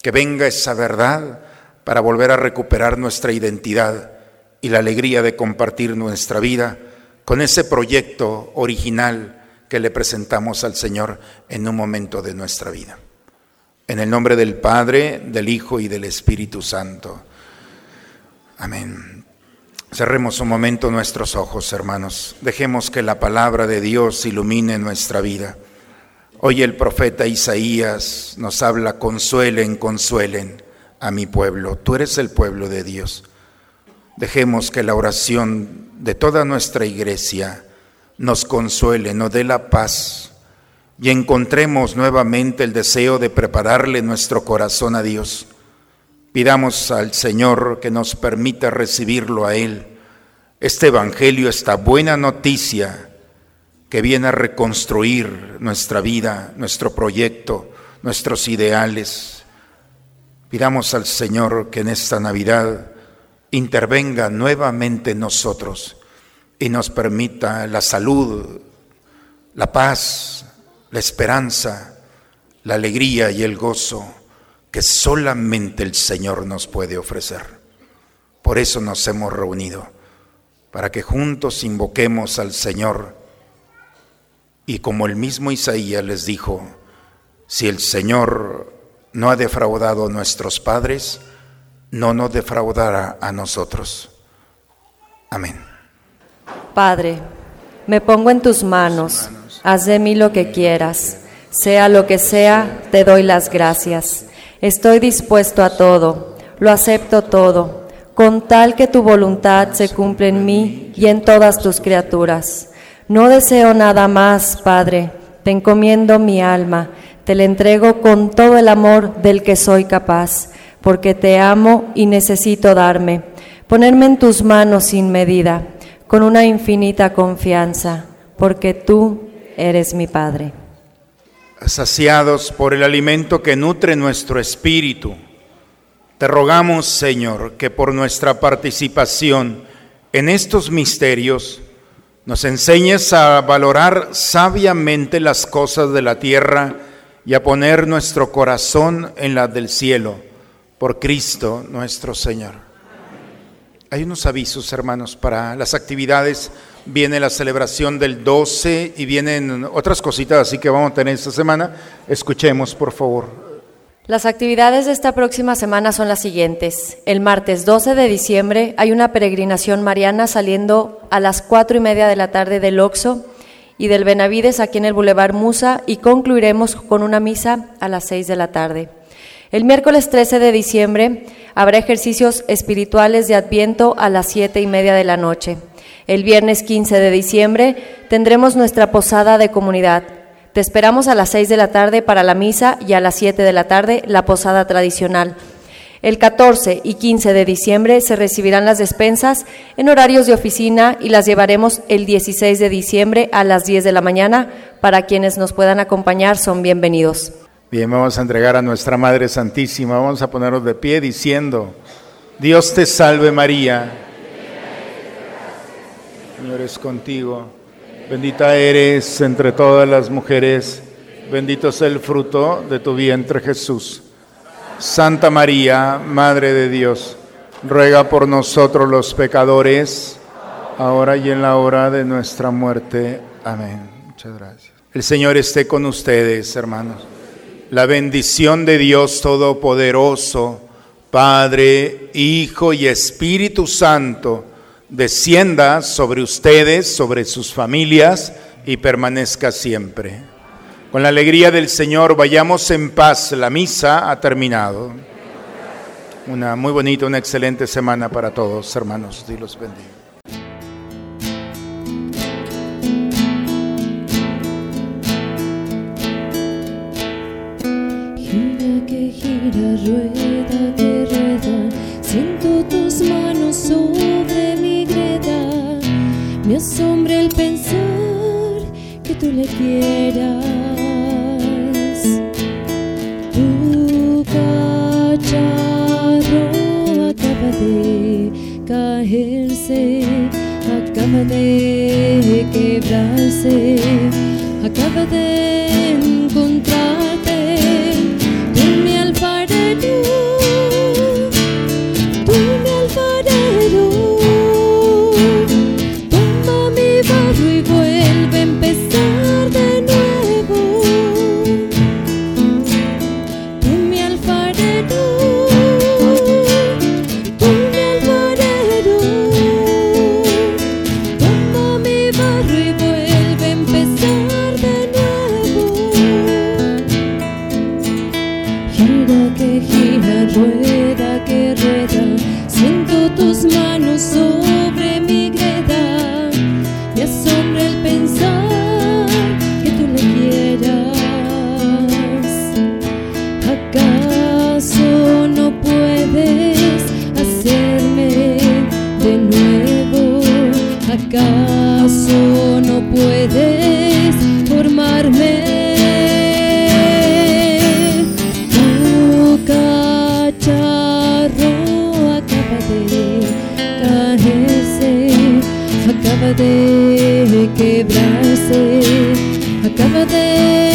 Que 0.03 0.11
venga 0.11 0.47
esa 0.47 0.75
verdad 0.75 1.41
para 1.85 2.01
volver 2.01 2.31
a 2.31 2.37
recuperar 2.37 2.99
nuestra 2.99 3.33
identidad 3.33 4.13
y 4.61 4.69
la 4.69 4.79
alegría 4.79 5.23
de 5.23 5.37
compartir 5.37 5.97
nuestra 5.97 6.41
vida 6.41 6.79
con 7.25 7.41
ese 7.41 7.65
proyecto 7.65 8.53
original 8.55 9.45
que 9.69 9.81
le 9.81 9.91
presentamos 9.91 10.65
al 10.65 10.75
Señor 10.75 11.21
en 11.49 11.67
un 11.69 11.77
momento 11.77 12.23
de 12.23 12.35
nuestra 12.35 12.71
vida. 12.71 12.99
En 13.87 13.99
el 13.99 14.11
nombre 14.11 14.37
del 14.37 14.55
Padre, 14.55 15.23
del 15.25 15.49
Hijo 15.49 15.81
y 15.81 15.89
del 15.89 16.05
Espíritu 16.05 16.63
Santo. 16.63 17.23
Amén. 18.59 19.25
Cerremos 19.93 20.39
un 20.41 20.49
momento 20.49 20.91
nuestros 20.91 21.35
ojos, 21.35 21.73
hermanos. 21.73 22.37
Dejemos 22.41 22.91
que 22.91 23.03
la 23.03 23.19
palabra 23.19 23.67
de 23.67 23.81
Dios 23.81 24.27
ilumine 24.27 24.79
nuestra 24.79 25.21
vida. 25.21 25.57
Hoy 26.39 26.63
el 26.63 26.77
profeta 26.77 27.27
Isaías 27.27 28.35
nos 28.39 28.63
habla, 28.63 28.99
consuelen, 28.99 29.77
consuelen 29.77 30.63
a 31.01 31.11
mi 31.11 31.27
pueblo. 31.27 31.77
Tú 31.77 31.95
eres 31.95 32.19
el 32.19 32.31
pueblo 32.31 32.69
de 32.69 32.85
Dios. 32.85 33.25
Dejemos 34.17 34.71
que 34.71 34.83
la 34.83 34.95
oración 34.95 35.89
de 35.99 36.15
toda 36.15 36.45
nuestra 36.45 36.85
iglesia 36.85 37.65
nos 38.19 38.45
consuele, 38.45 39.15
nos 39.15 39.33
dé 39.33 39.45
la 39.45 39.71
paz 39.71 40.33
y 41.01 41.09
encontremos 41.09 41.97
nuevamente 41.97 42.65
el 42.65 42.75
deseo 42.75 43.19
de 43.19 43.31
prepararle 43.31 44.03
nuestro 44.03 44.45
corazón 44.45 44.95
a 44.95 45.03
Dios. 45.03 45.47
Pidamos 46.33 46.91
al 46.91 47.15
Señor 47.15 47.81
que 47.81 47.91
nos 47.91 48.15
permita 48.15 48.71
recibirlo 48.71 49.47
a 49.47 49.57
Él. 49.57 49.87
Este 50.61 50.89
Evangelio, 50.89 51.49
esta 51.49 51.77
buena 51.77 52.19
noticia 52.19 53.11
que 53.89 54.03
viene 54.03 54.29
a 54.29 54.33
reconstruir 54.33 55.57
nuestra 55.59 56.03
vida, 56.03 56.53
nuestro 56.57 56.95
proyecto, 56.95 57.73
nuestros 58.03 58.47
ideales. 58.47 59.40
Pidamos 60.51 60.95
al 60.95 61.07
Señor 61.07 61.71
que 61.71 61.79
en 61.79 61.89
esta 61.89 62.19
Navidad 62.19 62.91
intervenga 63.53 64.31
nuevamente 64.31 65.13
en 65.13 65.21
nosotros 65.21 65.97
y 66.59 66.69
nos 66.69 66.91
permita 66.91 67.69
la 67.69 67.81
salud, 67.81 68.61
la 69.55 69.71
paz, 69.71 70.45
la 70.91 70.99
esperanza, 70.99 72.01
la 72.65 72.75
alegría 72.75 73.31
y 73.31 73.45
el 73.45 73.57
gozo 73.57 74.13
que 74.73 74.83
solamente 74.83 75.85
el 75.85 75.95
Señor 75.95 76.45
nos 76.45 76.67
puede 76.67 76.99
ofrecer. 76.99 77.61
Por 78.43 78.59
eso 78.59 78.81
nos 78.81 79.07
hemos 79.07 79.33
reunido, 79.33 79.87
para 80.73 80.91
que 80.91 81.03
juntos 81.03 81.63
invoquemos 81.63 82.41
al 82.41 82.53
Señor. 82.53 83.17
Y 84.67 84.81
como 84.81 85.07
el 85.07 85.15
mismo 85.15 85.53
Isaías 85.53 86.03
les 86.03 86.27
dijo, 86.27 86.77
si 87.47 87.69
el 87.69 87.79
Señor 87.79 88.80
no 89.13 89.31
ha 89.31 89.37
defraudado 89.37 90.07
a 90.07 90.11
nuestros 90.11 90.61
padres, 90.61 91.21
no 91.91 92.15
nos 92.15 92.33
defraudará 92.33 93.19
a 93.21 93.33
nosotros. 93.33 94.11
Amén. 95.31 95.61
Padre, 96.75 97.19
me 97.87 98.01
pongo 98.01 98.31
en 98.31 98.41
tus 98.41 98.63
manos, 98.63 99.29
haz 99.63 99.87
de 99.87 99.99
mí 99.99 100.15
lo 100.15 100.33
que 100.33 100.51
quieras, 100.51 101.19
sea 101.51 101.89
lo 101.89 102.07
que 102.07 102.19
sea, 102.19 102.83
te 102.91 103.05
doy 103.05 103.23
las 103.23 103.51
gracias. 103.51 104.27
Estoy 104.61 105.01
dispuesto 105.01 105.65
a 105.65 105.77
todo, 105.77 106.37
lo 106.59 106.71
acepto 106.71 107.23
todo, 107.23 107.89
con 108.15 108.47
tal 108.47 108.75
que 108.75 108.87
tu 108.87 109.03
voluntad 109.03 109.73
se 109.73 109.89
cumpla 109.89 110.29
en 110.29 110.45
mí 110.45 110.93
y 110.95 111.07
en 111.07 111.23
todas 111.23 111.59
tus 111.59 111.81
criaturas. 111.81 112.69
No 113.09 113.29
deseo 113.29 113.75
nada 113.75 114.07
más, 114.07 114.61
Padre, 114.63 115.11
te 115.43 115.51
encomiendo 115.51 116.19
mi 116.19 116.41
alma, 116.43 116.91
te 117.25 117.35
la 117.35 117.45
entrego 117.45 118.01
con 118.01 118.31
todo 118.31 118.59
el 118.59 118.69
amor 118.69 119.23
del 119.23 119.43
que 119.43 119.57
soy 119.57 119.85
capaz, 119.85 120.51
porque 120.81 121.15
te 121.15 121.39
amo 121.39 121.93
y 121.95 122.07
necesito 122.07 122.75
darme, 122.75 123.23
ponerme 123.67 124.07
en 124.07 124.19
tus 124.19 124.43
manos 124.43 124.85
sin 124.85 125.11
medida 125.13 125.67
con 126.07 126.23
una 126.23 126.45
infinita 126.45 127.13
confianza, 127.13 128.07
porque 128.37 128.75
tú 128.75 129.29
eres 129.57 129.95
mi 129.95 130.07
Padre. 130.07 130.53
Saciados 131.65 132.51
por 132.51 132.75
el 132.75 132.83
alimento 132.83 133.43
que 133.43 133.55
nutre 133.55 133.95
nuestro 133.95 134.41
espíritu, 134.41 135.15
te 136.19 136.27
rogamos, 136.27 136.87
Señor, 136.87 137.53
que 137.53 137.71
por 137.71 137.95
nuestra 137.95 138.41
participación 138.41 139.65
en 140.13 140.29
estos 140.29 140.71
misterios 140.71 141.61
nos 142.27 142.45
enseñes 142.45 143.13
a 143.13 143.41
valorar 143.41 144.09
sabiamente 144.13 145.21
las 145.21 145.47
cosas 145.47 145.93
de 145.93 146.03
la 146.03 146.19
tierra 146.19 146.77
y 147.31 147.35
a 147.35 147.45
poner 147.45 147.87
nuestro 147.87 148.33
corazón 148.33 149.13
en 149.17 149.37
las 149.37 149.55
del 149.55 149.69
cielo, 149.69 150.17
por 150.79 150.99
Cristo 150.99 151.65
nuestro 151.71 152.13
Señor. 152.13 152.55
Hay 153.89 154.03
unos 154.03 154.27
avisos, 154.27 154.73
hermanos, 154.73 155.15
para 155.15 155.55
las 155.55 155.73
actividades. 155.75 156.51
Viene 156.87 157.21
la 157.21 157.31
celebración 157.31 158.01
del 158.01 158.25
12 158.25 158.95
y 158.97 159.05
vienen 159.07 159.65
otras 159.73 160.03
cositas 160.03 160.39
así 160.39 160.59
que 160.59 160.71
vamos 160.71 160.91
a 160.91 160.95
tener 160.95 161.15
esta 161.15 161.31
semana. 161.31 161.77
Escuchemos, 162.09 162.75
por 162.75 162.91
favor. 162.91 163.27
Las 164.09 164.27
actividades 164.27 164.87
de 164.87 164.93
esta 164.93 165.13
próxima 165.15 165.55
semana 165.55 165.93
son 165.93 166.09
las 166.09 166.21
siguientes. 166.21 166.99
El 167.07 167.21
martes 167.21 167.65
12 167.65 167.95
de 167.95 168.09
diciembre 168.09 168.75
hay 168.77 168.91
una 168.91 169.13
peregrinación 169.13 169.85
mariana 169.85 170.27
saliendo 170.27 170.99
a 171.13 171.21
las 171.21 171.43
cuatro 171.43 171.77
y 171.77 171.81
media 171.81 172.09
de 172.09 172.17
la 172.17 172.33
tarde 172.33 172.59
del 172.59 172.81
Oxo 172.81 173.25
y 173.81 173.89
del 173.89 174.05
Benavides 174.05 174.61
aquí 174.61 174.77
en 174.77 174.85
el 174.85 174.93
Boulevard 174.93 175.33
Musa 175.33 175.83
y 175.87 175.97
concluiremos 175.97 176.77
con 176.77 177.03
una 177.03 177.19
misa 177.19 177.71
a 177.81 177.89
las 177.89 178.05
seis 178.05 178.27
de 178.27 178.37
la 178.37 178.53
tarde. 178.53 178.91
El 179.53 179.65
miércoles 179.65 180.11
13 180.11 180.39
de 180.39 180.53
diciembre 180.53 181.25
habrá 181.55 181.79
ejercicios 181.79 182.45
espirituales 182.47 183.27
de 183.27 183.37
Adviento 183.37 183.95
a 183.97 184.11
las 184.11 184.27
siete 184.27 184.61
y 184.61 184.67
media 184.67 184.93
de 184.95 185.05
la 185.05 185.17
noche. 185.17 185.57
El 186.07 186.25
viernes 186.25 186.63
15 186.63 187.01
de 187.01 187.11
diciembre 187.11 187.77
tendremos 188.11 188.55
nuestra 188.55 188.93
posada 188.93 189.39
de 189.39 189.51
comunidad. 189.51 190.03
Te 190.53 190.61
esperamos 190.61 191.09
a 191.09 191.15
las 191.15 191.31
seis 191.31 191.49
de 191.49 191.57
la 191.57 191.69
tarde 191.69 192.03
para 192.03 192.23
la 192.23 192.35
misa 192.35 192.79
y 192.87 192.93
a 192.93 193.01
las 193.01 193.15
siete 193.15 193.43
de 193.43 193.55
la 193.55 193.65
tarde 193.65 194.03
la 194.07 194.27
posada 194.27 194.67
tradicional. 194.67 195.37
El 196.03 196.17
14 196.17 196.81
y 196.83 196.95
15 196.95 197.35
de 197.35 197.45
diciembre 197.45 198.01
se 198.01 198.17
recibirán 198.17 198.65
las 198.65 198.79
despensas 198.79 199.45
en 199.77 199.91
horarios 199.91 200.27
de 200.27 200.33
oficina 200.33 200.97
y 200.99 201.11
las 201.11 201.27
llevaremos 201.27 201.83
el 201.89 202.07
16 202.07 202.59
de 202.59 202.71
diciembre 202.71 203.29
a 203.33 203.45
las 203.45 203.67
10 203.67 203.85
de 203.85 203.93
la 203.93 204.01
mañana. 204.01 204.51
Para 204.81 205.05
quienes 205.05 205.37
nos 205.37 205.53
puedan 205.53 205.79
acompañar 205.79 206.39
son 206.39 206.63
bienvenidos. 206.63 207.33
Bien, 207.71 207.91
vamos 207.91 208.19
a 208.19 208.23
entregar 208.23 208.57
a 208.57 208.63
nuestra 208.63 208.97
Madre 208.97 209.29
Santísima. 209.29 209.99
Vamos 209.99 210.23
a 210.23 210.31
ponernos 210.31 210.65
de 210.65 210.75
pie 210.75 211.03
diciendo, 211.03 211.75
Dios 212.39 212.73
te 212.73 212.87
salve 212.87 213.31
María. 213.31 213.93
Señor 216.41 216.63
es 216.63 216.79
contigo. 216.79 217.47
Bendita 218.09 218.57
eres 218.57 219.21
entre 219.21 219.53
todas 219.53 219.87
las 219.87 220.09
mujeres. 220.09 220.83
Bendito 221.31 221.69
es 221.69 221.83
el 221.83 222.01
fruto 222.01 222.65
de 222.71 222.81
tu 222.81 222.95
vientre 222.95 223.41
Jesús. 223.41 224.05
Santa 224.81 225.31
María, 225.31 226.01
Madre 226.05 226.53
de 226.53 226.69
Dios, 226.69 227.17
ruega 227.63 228.09
por 228.09 228.27
nosotros 228.27 228.89
los 228.89 229.15
pecadores, 229.15 230.19
ahora 230.77 231.17
y 231.17 231.31
en 231.31 231.43
la 231.43 231.57
hora 231.57 231.91
de 231.91 232.05
nuestra 232.05 232.51
muerte. 232.51 233.21
Amén. 233.45 233.89
Muchas 234.07 234.37
gracias. 234.37 234.73
El 234.93 235.05
Señor 235.05 235.37
esté 235.37 235.69
con 235.69 235.87
ustedes, 235.87 236.57
hermanos 236.57 237.07
la 237.71 237.87
bendición 237.87 238.65
de 238.65 238.79
Dios 238.79 239.21
Todopoderoso, 239.21 240.61
Padre, 241.11 242.11
Hijo 242.15 242.73
y 242.73 242.89
Espíritu 242.89 243.67
Santo, 243.67 244.45
descienda 244.89 245.81
sobre 245.83 246.21
ustedes, 246.21 246.95
sobre 246.95 247.25
sus 247.25 247.55
familias 247.55 248.33
y 248.67 248.77
permanezca 248.77 249.53
siempre. 249.53 250.21
Con 250.91 251.05
la 251.05 251.11
alegría 251.11 251.53
del 251.53 251.69
Señor 251.69 252.17
vayamos 252.17 252.69
en 252.73 252.91
paz, 252.91 253.31
la 253.31 253.49
misa 253.49 254.11
ha 254.11 254.19
terminado. 254.19 254.91
Una 256.27 256.57
muy 256.57 256.73
bonita, 256.73 257.07
una 257.07 257.19
excelente 257.19 257.69
semana 257.69 258.09
para 258.09 258.33
todos, 258.33 258.75
hermanos. 258.75 259.25
Dios 259.29 259.39
los 259.39 259.59
bendiga. 259.59 260.00
mercy. 368.23 368.81
I 369.65 369.69
cover 369.77 370.05
thee. 370.05 370.70